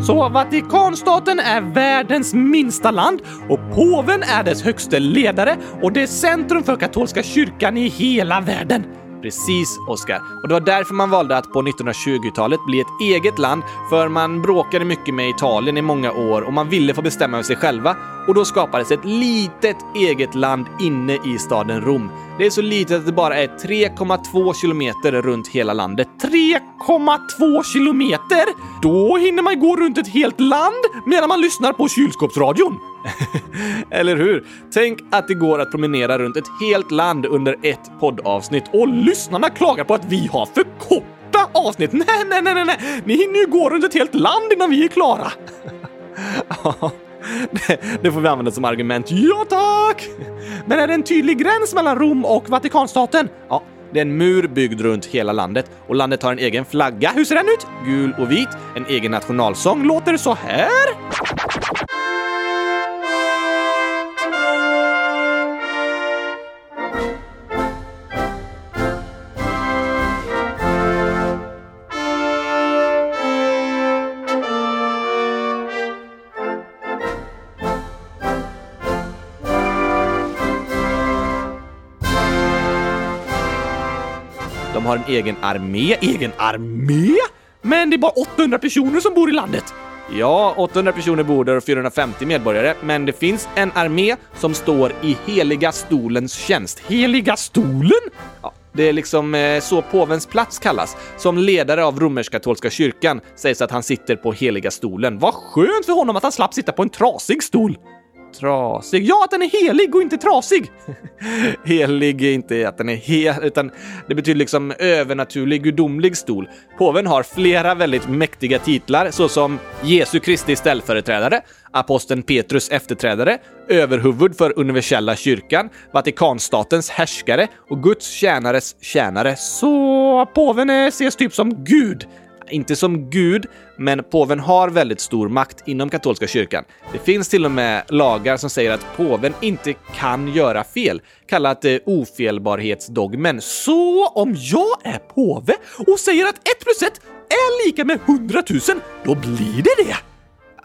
Så 0.05 0.29
Vatikanstaten 0.29 1.39
är 1.39 1.61
världens 1.61 2.33
minsta 2.33 2.91
land 2.91 3.21
och 3.49 3.59
påven 3.75 4.23
är 4.23 4.43
dess 4.43 4.63
högste 4.63 4.99
ledare 4.99 5.57
och 5.81 5.93
det 5.93 6.01
är 6.01 6.07
centrum 6.07 6.63
för 6.63 6.75
katolska 6.75 7.23
kyrkan 7.23 7.77
i 7.77 7.87
hela 7.87 8.41
världen. 8.41 9.00
Precis, 9.21 9.79
Oscar. 9.87 10.21
Och 10.41 10.47
det 10.47 10.53
var 10.53 10.61
därför 10.61 10.93
man 10.93 11.09
valde 11.09 11.37
att 11.37 11.51
på 11.51 11.61
1920-talet 11.61 12.59
bli 12.65 12.79
ett 12.79 13.01
eget 13.01 13.39
land, 13.39 13.63
för 13.89 14.07
man 14.07 14.41
bråkade 14.41 14.85
mycket 14.85 15.13
med 15.13 15.29
Italien 15.29 15.77
i 15.77 15.81
många 15.81 16.11
år 16.11 16.41
och 16.41 16.53
man 16.53 16.69
ville 16.69 16.93
få 16.93 17.01
bestämma 17.01 17.37
över 17.37 17.43
sig 17.43 17.55
själva. 17.55 17.95
Och 18.27 18.33
då 18.33 18.45
skapades 18.45 18.91
ett 18.91 19.05
litet 19.05 19.77
eget 19.95 20.35
land 20.35 20.65
inne 20.79 21.17
i 21.25 21.37
staden 21.39 21.81
Rom. 21.81 22.09
Det 22.37 22.45
är 22.45 22.49
så 22.49 22.61
litet 22.61 22.97
att 22.97 23.05
det 23.05 23.11
bara 23.11 23.35
är 23.35 23.47
3,2 23.47 24.53
kilometer 24.53 25.11
runt 25.11 25.47
hela 25.47 25.73
landet. 25.73 26.07
3,2 26.21 27.63
kilometer? 27.63 28.43
Då 28.81 29.17
hinner 29.17 29.43
man 29.43 29.59
gå 29.59 29.75
runt 29.75 29.97
ett 29.97 30.07
helt 30.07 30.39
land 30.39 30.83
medan 31.05 31.29
man 31.29 31.41
lyssnar 31.41 31.73
på 31.73 31.87
kylskåpsradion. 31.87 32.79
Eller 33.89 34.15
hur? 34.15 34.43
Tänk 34.73 34.99
att 35.11 35.27
det 35.27 35.33
går 35.33 35.59
att 35.59 35.71
promenera 35.71 36.17
runt 36.17 36.37
ett 36.37 36.47
helt 36.61 36.91
land 36.91 37.25
under 37.25 37.55
ett 37.63 37.91
poddavsnitt. 37.99 38.63
Och 38.73 38.87
lyssnarna 38.87 39.49
klagar 39.49 39.83
på 39.83 39.93
att 39.93 40.05
vi 40.05 40.27
har 40.27 40.45
för 40.45 40.63
korta 40.79 41.49
avsnitt. 41.53 41.91
Nej, 41.93 42.05
nej, 42.29 42.41
nej, 42.41 42.65
nej, 42.65 43.01
ni 43.05 43.13
hinner 43.13 43.39
ju 43.39 43.47
gå 43.47 43.69
runt 43.69 43.85
ett 43.85 43.93
helt 43.93 44.15
land 44.15 44.53
innan 44.53 44.69
vi 44.69 44.83
är 44.83 44.87
klara. 44.87 45.31
det 48.01 48.11
får 48.11 48.21
vi 48.21 48.27
använda 48.27 48.51
som 48.51 48.65
argument. 48.65 49.11
Ja, 49.11 49.45
tack! 49.49 50.09
Men 50.65 50.79
är 50.79 50.87
det 50.87 50.93
en 50.93 51.03
tydlig 51.03 51.37
gräns 51.37 51.73
mellan 51.73 51.99
Rom 51.99 52.25
och 52.25 52.49
Vatikanstaten? 52.49 53.29
Ja, 53.49 53.63
det 53.93 53.99
är 53.99 54.01
en 54.01 54.17
mur 54.17 54.47
byggd 54.47 54.81
runt 54.81 55.05
hela 55.05 55.31
landet 55.31 55.71
och 55.87 55.95
landet 55.95 56.23
har 56.23 56.31
en 56.31 56.39
egen 56.39 56.65
flagga. 56.65 57.11
Hur 57.15 57.25
ser 57.25 57.35
den 57.35 57.45
ut? 57.45 57.67
Gul 57.85 58.15
och 58.19 58.31
vit. 58.31 58.49
En 58.75 58.85
egen 58.85 59.11
nationalsång 59.11 59.87
låter 59.87 60.17
så 60.17 60.33
här. 60.33 60.71
Har 84.91 84.97
en 84.97 85.13
egen 85.13 85.35
armé. 85.41 85.97
Egen 86.01 86.31
armé? 86.37 87.15
Men 87.61 87.89
det 87.89 87.95
är 87.95 87.97
bara 87.97 88.11
800 88.11 88.59
personer 88.59 88.99
som 88.99 89.13
bor 89.13 89.29
i 89.29 89.33
landet. 89.33 89.73
Ja, 90.13 90.53
800 90.57 90.91
personer 90.91 91.23
bor 91.23 91.45
där 91.45 91.57
och 91.57 91.63
450 91.63 92.25
medborgare, 92.25 92.73
men 92.81 93.05
det 93.05 93.13
finns 93.13 93.49
en 93.55 93.71
armé 93.75 94.15
som 94.35 94.53
står 94.53 94.93
i 95.01 95.17
Heliga 95.25 95.71
stolens 95.71 96.33
tjänst. 96.33 96.79
Heliga 96.79 97.35
stolen? 97.35 98.01
Ja, 98.41 98.53
det 98.73 98.89
är 98.89 98.93
liksom 98.93 99.35
eh, 99.35 99.61
så 99.61 99.81
påvens 99.81 100.25
plats 100.25 100.59
kallas. 100.59 100.97
Som 101.17 101.37
ledare 101.37 101.85
av 101.85 101.99
romersk-katolska 101.99 102.69
kyrkan 102.69 103.21
sägs 103.35 103.61
att 103.61 103.71
han 103.71 103.83
sitter 103.83 104.15
på 104.15 104.31
Heliga 104.31 104.71
stolen. 104.71 105.19
Vad 105.19 105.33
skönt 105.33 105.85
för 105.85 105.93
honom 105.93 106.15
att 106.15 106.23
han 106.23 106.31
slapp 106.31 106.53
sitta 106.53 106.71
på 106.71 106.83
en 106.83 106.89
trasig 106.89 107.43
stol! 107.43 107.77
Trasig? 108.33 109.05
Ja, 109.05 109.23
att 109.23 109.31
den 109.31 109.41
är 109.41 109.49
helig 109.49 109.95
och 109.95 110.01
inte 110.01 110.17
trasig! 110.17 110.71
helig 111.65 112.23
är 112.23 112.33
inte 112.33 112.67
att 112.67 112.77
den 112.77 112.89
är 112.89 112.95
hel, 112.95 113.43
utan 113.43 113.71
det 114.07 114.15
betyder 114.15 114.37
liksom 114.37 114.73
övernaturlig, 114.79 115.63
gudomlig 115.63 116.17
stol. 116.17 116.49
Påven 116.77 117.07
har 117.07 117.23
flera 117.23 117.75
väldigt 117.75 118.09
mäktiga 118.09 118.59
titlar 118.59 119.11
såsom 119.11 119.59
Jesu 119.83 120.19
Kristi 120.19 120.55
ställföreträdare, 120.55 121.41
aposteln 121.71 122.23
Petrus 122.23 122.69
efterträdare, 122.69 123.37
överhuvud 123.67 124.37
för 124.37 124.59
universella 124.59 125.15
kyrkan, 125.15 125.69
Vatikanstatens 125.93 126.89
härskare 126.89 127.47
och 127.69 127.83
Guds 127.83 128.09
tjänares 128.11 128.75
tjänare. 128.81 129.35
Så 129.35 130.25
påven 130.35 130.69
eh, 130.69 130.87
ses 130.87 131.15
typ 131.15 131.33
som 131.33 131.63
Gud? 131.63 132.07
Inte 132.51 132.75
som 132.75 133.09
gud, 133.09 133.45
men 133.77 134.03
påven 134.03 134.39
har 134.39 134.69
väldigt 134.69 134.99
stor 134.99 135.29
makt 135.29 135.63
inom 135.65 135.89
katolska 135.89 136.27
kyrkan. 136.27 136.63
Det 136.93 136.99
finns 136.99 137.29
till 137.29 137.45
och 137.45 137.51
med 137.51 137.83
lagar 137.87 138.37
som 138.37 138.49
säger 138.49 138.71
att 138.71 138.85
påven 138.97 139.33
inte 139.41 139.73
kan 139.95 140.33
göra 140.33 140.63
fel, 140.63 141.01
kallat 141.27 141.65
eh, 141.65 141.77
ofelbarhetsdogmen. 141.85 143.41
Så 143.41 144.07
om 144.07 144.35
jag 144.37 144.77
är 144.83 144.97
påve 144.97 145.53
och 145.87 145.99
säger 145.99 146.25
att 146.25 146.35
1 146.35 146.41
plus 146.63 146.81
1 146.81 147.01
är 147.29 147.67
lika 147.67 147.85
med 147.85 147.99
100 148.05 148.43
000, 148.49 148.59
då 149.03 149.15
blir 149.15 149.63
det 149.63 149.83
det? 149.83 149.95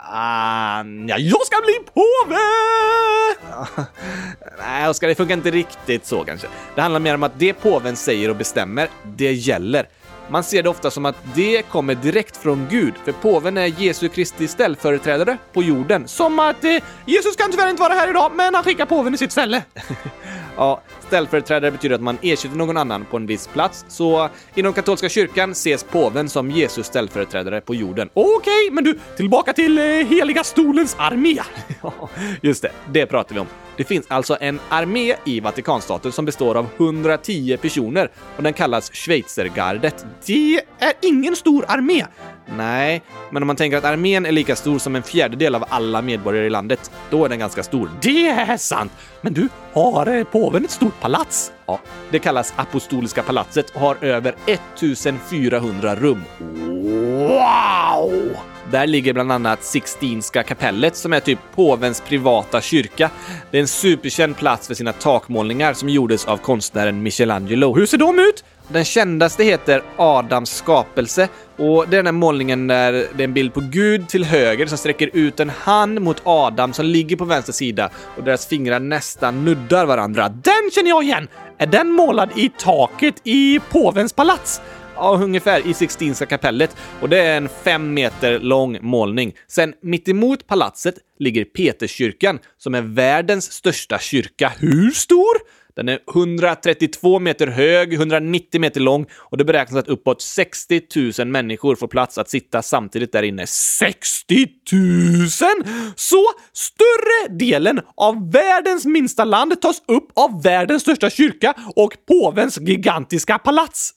Ah, 0.09 0.85
ja, 1.07 1.19
jag 1.19 1.47
ska 1.47 1.57
bli 1.65 1.75
påve! 1.95 2.39
Nej, 4.59 4.89
Oskar, 4.89 5.09
det 5.09 5.15
funkar 5.15 5.35
inte 5.35 5.51
riktigt 5.51 6.07
så 6.07 6.25
kanske. 6.25 6.47
Det 6.75 6.81
handlar 6.81 7.01
mer 7.01 7.15
om 7.15 7.23
att 7.23 7.39
det 7.39 7.53
påven 7.53 7.97
säger 7.97 8.31
och 8.31 8.37
bestämmer, 8.37 8.89
det 9.17 9.33
gäller. 9.33 9.89
Man 10.31 10.45
ser 10.45 10.63
det 10.63 10.69
ofta 10.69 10.91
som 10.91 11.07
att 11.07 11.17
det 11.35 11.63
kommer 11.63 11.95
direkt 11.95 12.37
från 12.37 12.67
Gud, 12.71 12.95
för 13.05 13.13
påven 13.13 13.57
är 13.57 13.67
Jesu 13.67 14.09
Kristi 14.09 14.49
ställföreträdare 14.49 15.39
på 15.53 15.63
jorden. 15.63 16.09
Som 16.09 16.39
att 16.39 16.65
eh, 16.65 16.77
Jesus 17.07 17.37
kan 17.37 17.51
tyvärr 17.51 17.71
inte 17.71 17.83
vara 17.83 17.93
här 17.93 18.11
idag, 18.11 18.33
men 18.35 18.55
han 18.55 18.65
skickar 18.65 18.87
påven 18.87 19.15
i 19.15 19.19
sitt 19.19 19.33
ställe. 19.33 19.63
ja, 20.57 20.83
ställföreträdare 21.07 21.71
betyder 21.71 21.95
att 21.95 22.01
man 22.01 22.19
ersätter 22.23 22.57
någon 22.57 22.77
annan 22.77 23.05
på 23.05 23.17
en 23.17 23.27
viss 23.27 23.47
plats, 23.47 23.85
så 23.89 24.29
inom 24.55 24.73
katolska 24.73 25.09
kyrkan 25.09 25.53
ses 25.53 25.85
påven 25.85 26.29
som 26.29 26.51
Jesus 26.51 26.87
ställföreträdare 26.87 27.61
på 27.61 27.75
jorden. 27.75 28.09
Okej, 28.15 28.35
okay, 28.37 28.71
men 28.75 28.85
du, 28.85 28.99
tillbaka 29.17 29.53
till 29.53 29.79
eh, 29.79 29.85
Heliga 29.85 30.45
stolens 30.45 30.97
armé. 30.99 31.39
ja, 31.83 32.09
just 32.41 32.63
det, 32.63 32.71
det 32.93 33.07
pratar 33.07 33.35
vi 33.35 33.41
om. 33.41 33.47
Det 33.77 33.85
finns 33.85 34.07
alltså 34.09 34.37
en 34.41 34.61
armé 34.69 35.15
i 35.25 35.41
Vatikanstaten 35.41 36.13
som 36.13 36.25
består 36.25 36.55
av 36.55 36.67
110 36.77 37.57
personer 37.63 38.11
och 38.37 38.43
den 38.43 38.53
kallas 38.53 38.91
Schweizergardet. 38.93 40.07
Det 40.27 40.61
är 40.79 40.93
ingen 41.03 41.37
stor 41.37 41.65
armé! 41.69 42.05
Nej, 42.57 43.03
men 43.31 43.43
om 43.43 43.47
man 43.47 43.57
tänker 43.57 43.79
att 43.79 43.85
armén 43.85 44.27
är 44.27 44.33
lika 44.33 44.57
stor 44.57 44.79
som 44.79 44.97
en 44.97 45.03
fjärdedel 45.03 45.55
av 45.55 45.65
alla 45.69 46.03
medborgare 46.03 46.47
i 46.47 46.51
landet, 46.51 46.91
då 47.11 47.25
är 47.25 47.29
den 47.29 47.39
ganska 47.39 47.63
stor. 47.63 47.91
Det 48.03 48.29
är 48.29 48.57
sant! 48.57 48.93
Men 49.21 49.35
du, 49.35 49.49
har 49.73 50.07
eh, 50.07 50.25
påven 50.25 50.65
ett 50.65 50.71
stort 50.71 51.01
palats? 51.01 51.53
Ja, 51.67 51.81
det 52.11 52.19
kallas 52.19 52.55
Apostoliska 52.57 53.23
palatset 53.23 53.71
och 53.71 53.81
har 53.81 54.05
över 54.05 54.35
1400 54.47 55.95
rum. 55.95 56.23
Wow! 57.29 58.37
Där 58.71 58.87
ligger 58.87 59.13
bland 59.13 59.33
annat 59.33 59.65
Sixtinska 59.65 60.43
kapellet 60.43 60.97
som 60.97 61.13
är 61.13 61.21
typ 61.21 61.39
påvens 61.55 62.01
privata 62.01 62.61
kyrka. 62.61 63.11
Det 63.51 63.57
är 63.57 63.61
en 63.61 63.69
superkänd 63.69 64.37
plats 64.37 64.67
för 64.67 64.75
sina 64.75 64.93
takmålningar 64.93 65.75
som 65.75 65.89
gjordes 65.89 66.25
av 66.25 66.37
konstnären 66.37 67.03
Michelangelo. 67.03 67.75
Hur 67.75 67.87
ser 67.87 67.99
de 67.99 68.19
ut? 68.19 68.45
Den 68.69 68.85
kändaste 68.85 69.45
heter 69.45 69.83
Adams 69.97 70.57
skapelse 70.57 71.29
och 71.57 71.89
det 71.89 71.97
är 71.97 71.99
den 71.99 72.07
här 72.07 72.13
målningen 72.13 72.67
där 72.67 72.93
det 72.93 73.23
är 73.23 73.25
en 73.25 73.35
bild 73.35 73.55
på 73.55 73.61
Gud 73.61 74.09
till 74.09 74.25
höger 74.25 74.67
som 74.67 74.79
sträcker 74.79 75.11
ut 75.13 75.41
en 75.41 75.51
hand 75.51 76.01
mot 76.01 76.21
Adam 76.25 76.73
som 76.73 76.87
ligger 76.87 77.17
på 77.17 77.25
vänster 77.25 77.53
sida 77.53 77.91
och 78.17 78.25
deras 78.25 78.47
fingrar 78.47 78.81
nästan 78.81 79.45
nuddar 79.45 79.87
varandra. 79.87 80.29
Den 80.29 80.71
känner 80.75 80.89
jag 80.89 81.03
igen! 81.05 81.29
Är 81.59 81.67
den 81.67 81.91
målad 81.91 82.31
i 82.37 82.49
taket 82.59 83.15
i 83.25 83.61
påvens 83.71 84.13
palats? 84.13 84.61
Ja, 84.97 85.21
ungefär 85.23 85.67
i 85.67 85.75
Sixtinska 85.75 86.27
kapellet 86.27 86.77
och 87.01 87.09
det 87.09 87.19
är 87.19 87.37
en 87.37 87.49
fem 87.49 87.95
meter 87.95 88.39
lång 88.39 88.79
målning. 88.83 89.35
Sen 89.47 89.75
mitt 89.83 90.09
emot 90.09 90.47
palatset 90.47 90.95
ligger 91.19 91.45
Peterskyrkan 91.45 92.39
som 92.59 92.75
är 92.75 92.83
världens 92.83 93.53
största 93.53 93.99
kyrka. 93.99 94.53
Hur 94.59 94.91
stor? 94.91 95.37
Den 95.77 95.89
är 95.89 95.99
132 96.15 97.19
meter 97.19 97.47
hög, 97.47 97.95
190 97.95 98.61
meter 98.61 98.81
lång 98.81 99.07
och 99.19 99.37
det 99.37 99.45
beräknas 99.45 99.79
att 99.83 99.89
uppåt 99.89 100.23
60 100.23 100.83
000 101.19 101.29
människor 101.29 101.77
får 101.77 101.89
plats 101.89 102.19
att 102.19 102.31
sitta 102.31 102.63
samtidigt 102.63 103.13
där 103.13 103.23
inne. 103.23 103.47
60 103.47 104.47
000! 104.73 105.29
Så 105.97 106.25
större 106.53 107.39
delen 107.39 107.81
av 107.97 108.33
världens 108.33 108.85
minsta 108.87 109.25
land 109.25 109.61
tas 109.61 109.83
upp 109.89 110.09
av 110.15 110.43
världens 110.43 110.83
största 110.83 111.11
kyrka 111.11 111.55
och 111.77 111.93
påvens 112.09 112.59
gigantiska 112.61 113.39
palats. 113.39 113.95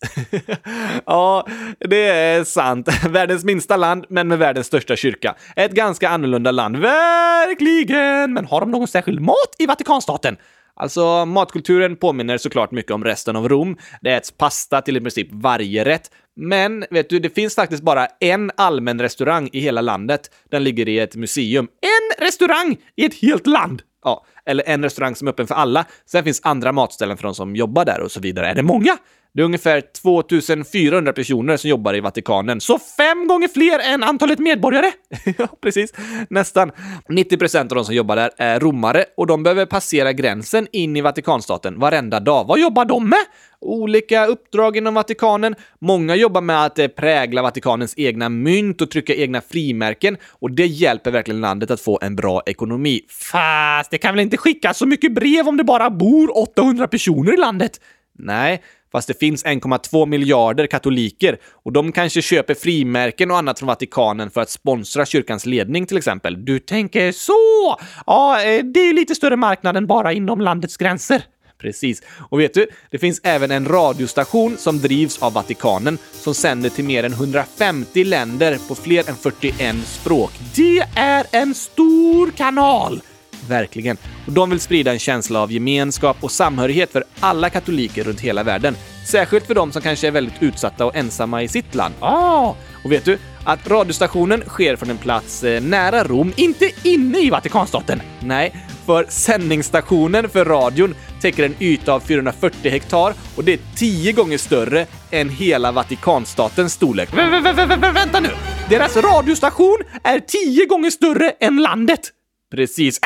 ja, 1.06 1.48
det 1.80 2.08
är 2.08 2.44
sant. 2.44 2.90
Världens 3.10 3.44
minsta 3.44 3.78
land, 3.78 4.06
men 4.10 4.28
med 4.28 4.40
världens 4.40 4.68
största 4.68 4.96
kyrka. 4.96 5.36
Ett 5.56 5.72
ganska 5.72 6.10
annorlunda 6.10 6.52
land, 6.52 6.78
verkligen! 6.78 8.34
Men 8.34 8.46
har 8.46 8.60
de 8.60 8.72
någon 8.72 8.88
särskild 8.88 9.20
mat 9.22 9.56
i 9.60 9.66
Vatikanstaten? 9.66 10.38
Alltså, 10.80 11.26
matkulturen 11.26 11.96
påminner 11.96 12.38
såklart 12.38 12.72
mycket 12.72 12.92
om 12.92 13.04
resten 13.04 13.36
av 13.36 13.50
Rom. 13.50 13.78
Det 14.02 14.12
äts 14.12 14.32
pasta 14.32 14.82
till 14.82 14.98
i 14.98 15.02
princip 15.02 15.28
varje 15.32 15.86
rätt. 15.86 16.12
Men 16.36 16.86
vet 16.90 17.10
du, 17.10 17.20
det 17.20 17.30
finns 17.30 17.56
faktiskt 17.56 17.84
bara 17.84 18.08
en 18.20 18.52
allmän 18.58 19.02
restaurang 19.02 19.50
i 19.54 19.60
hela 19.60 19.82
landet. 19.82 20.22
Den 20.52 20.64
ligger 20.64 20.90
i 20.90 21.00
ett 21.00 21.16
museum. 21.16 21.68
En 21.82 22.26
restaurang 22.26 22.78
i 22.96 23.06
ett 23.06 23.22
helt 23.22 23.48
land! 23.48 23.82
Ja, 24.04 24.26
eller 24.46 24.64
en 24.68 24.84
restaurang 24.84 25.16
som 25.16 25.28
är 25.28 25.32
öppen 25.32 25.48
för 25.48 25.56
alla. 25.56 25.86
Sen 26.06 26.24
finns 26.24 26.42
andra 26.44 26.72
matställen 26.72 27.18
för 27.18 27.24
de 27.24 27.36
som 27.36 27.56
jobbar 27.56 27.86
där 27.86 28.02
och 28.02 28.12
så 28.12 28.20
vidare. 28.20 28.48
Är 28.48 28.56
det 28.56 28.64
många? 28.64 28.98
Det 29.40 29.44
är 29.44 29.46
ungefär 29.46 29.82
2400 30.02 31.14
personer 31.14 31.58
som 31.58 31.70
jobbar 31.70 31.94
i 31.94 32.00
Vatikanen, 32.00 32.62
så 32.62 32.80
fem 32.80 33.28
gånger 33.28 33.48
fler 33.48 33.94
än 33.94 34.04
antalet 34.04 34.40
medborgare! 34.40 34.92
ja, 35.38 35.48
precis. 35.62 35.94
Nästan. 36.30 36.72
90 37.10 37.38
procent 37.38 37.72
av 37.72 37.76
de 37.76 37.86
som 37.86 37.96
jobbar 37.96 38.16
där 38.16 38.32
är 38.38 38.60
romare 38.60 39.06
och 39.18 39.28
de 39.28 39.44
behöver 39.44 39.66
passera 39.66 40.14
gränsen 40.14 40.68
in 40.72 40.96
i 40.96 41.02
Vatikanstaten 41.02 41.80
varenda 41.80 42.20
dag. 42.20 42.46
Vad 42.48 42.60
jobbar 42.60 42.86
de 42.86 43.10
med? 43.10 43.20
Olika 43.62 44.26
uppdrag 44.26 44.78
inom 44.78 44.94
Vatikanen. 44.94 45.56
Många 45.82 46.16
jobbar 46.16 46.42
med 46.42 46.66
att 46.66 46.80
eh, 46.80 46.88
prägla 46.88 47.42
Vatikanens 47.42 47.94
egna 47.98 48.30
mynt 48.30 48.82
och 48.82 48.92
trycka 48.92 49.16
egna 49.16 49.42
frimärken 49.42 50.18
och 50.30 50.52
det 50.52 50.66
hjälper 50.66 51.12
verkligen 51.12 51.42
landet 51.42 51.72
att 51.72 51.82
få 51.82 52.00
en 52.02 52.16
bra 52.16 52.42
ekonomi. 52.46 53.02
Fast 53.10 53.92
det 53.92 53.98
kan 53.98 54.16
väl 54.16 54.24
inte 54.24 54.38
skickas 54.38 54.78
så 54.78 54.86
mycket 54.86 55.14
brev 55.14 55.48
om 55.48 55.58
det 55.58 55.64
bara 55.64 55.90
bor 55.90 56.38
800 56.38 56.88
personer 56.88 57.34
i 57.34 57.38
landet? 57.38 57.80
Nej, 58.22 58.62
fast 58.92 59.08
det 59.08 59.20
finns 59.20 59.46
1,2 59.46 60.06
miljarder 60.06 60.68
katoliker 60.68 61.38
och 61.64 61.72
de 61.74 61.92
kanske 61.92 62.22
köper 62.22 62.54
frimärken 62.54 63.32
och 63.32 63.38
annat 63.38 63.60
från 63.60 63.68
Vatikanen 63.68 64.32
för 64.32 64.42
att 64.42 64.50
sponsra 64.50 65.06
kyrkans 65.06 65.46
ledning 65.46 65.86
till 65.86 65.98
exempel. 65.98 66.46
Du 66.46 66.60
tänker 66.60 67.12
så! 67.12 67.78
Ja, 68.06 68.44
eh, 68.44 68.64
det 68.64 68.80
är 68.80 68.88
ju 68.88 68.94
lite 68.94 69.16
större 69.16 69.36
marknad 69.36 69.78
än 69.78 69.88
bara 69.88 70.14
inom 70.14 70.42
landets 70.42 70.78
gränser. 70.78 71.24
Precis. 71.62 72.02
Och 72.30 72.40
vet 72.40 72.54
du, 72.54 72.68
det 72.92 72.98
finns 72.98 73.22
även 73.24 73.52
en 73.52 73.66
radiostation 73.66 74.58
som 74.58 74.80
drivs 74.80 75.24
av 75.24 75.34
Vatikanen 75.34 75.98
som 76.12 76.34
sänder 76.34 76.70
till 76.70 76.86
mer 76.86 77.04
än 77.04 77.14
150 77.14 78.04
länder 78.04 78.58
på 78.68 78.76
fler 78.76 79.10
än 79.10 79.16
41 79.16 79.76
språk. 79.86 80.32
Det 80.56 80.86
är 80.96 81.26
en 81.32 81.54
stor 81.54 82.32
kanal! 82.32 83.02
Verkligen. 83.48 83.98
Och 84.28 84.34
de 84.34 84.50
vill 84.50 84.60
sprida 84.60 84.92
en 84.92 85.00
känsla 85.00 85.40
av 85.40 85.52
gemenskap 85.52 86.18
och 86.20 86.32
samhörighet 86.32 86.92
för 86.92 87.04
alla 87.20 87.50
katoliker 87.50 88.04
runt 88.04 88.20
hela 88.20 88.44
världen. 88.44 88.76
Särskilt 89.06 89.48
för 89.48 89.56
de 89.56 89.72
som 89.72 89.82
kanske 89.82 90.08
är 90.08 90.12
väldigt 90.12 90.44
utsatta 90.44 90.86
och 90.86 90.96
ensamma 90.96 91.44
i 91.44 91.48
sitt 91.48 91.76
land. 91.76 91.94
Ah! 92.00 92.56
Och 92.84 92.92
vet 92.92 93.06
du? 93.06 93.18
Att 93.44 93.68
radiostationen 93.68 94.44
sker 94.48 94.76
från 94.76 94.90
en 94.90 94.98
plats 94.98 95.44
eh, 95.44 95.62
nära 95.62 96.04
Rom, 96.04 96.34
inte 96.36 96.72
inne 96.84 97.20
i 97.20 97.30
Vatikanstaten. 97.30 98.02
Nej, 98.20 98.56
för 98.86 99.06
sändningsstationen 99.10 100.30
för 100.30 100.46
radion 100.46 100.96
täcker 101.22 101.44
en 101.44 101.56
yta 101.60 101.94
av 101.94 102.00
440 102.00 102.72
hektar 102.72 103.14
och 103.36 103.44
det 103.44 103.54
är 103.54 103.60
tio 103.76 104.12
gånger 104.12 104.38
större 104.38 104.86
än 105.12 105.30
hela 105.30 105.72
Vatikanstatens 105.72 106.74
storlek. 106.74 107.14
Vä 107.14 107.40
vä 107.40 107.66
vä 107.66 107.92
vänta 107.92 108.20
nu! 108.20 108.30
Deras 108.70 108.98
radiostation 108.98 109.78
är 110.04 110.20
tio 110.20 110.66
gånger 110.66 110.90
större 110.90 111.30
än 111.30 111.62
landet! 111.62 112.19
Precis. 112.52 113.00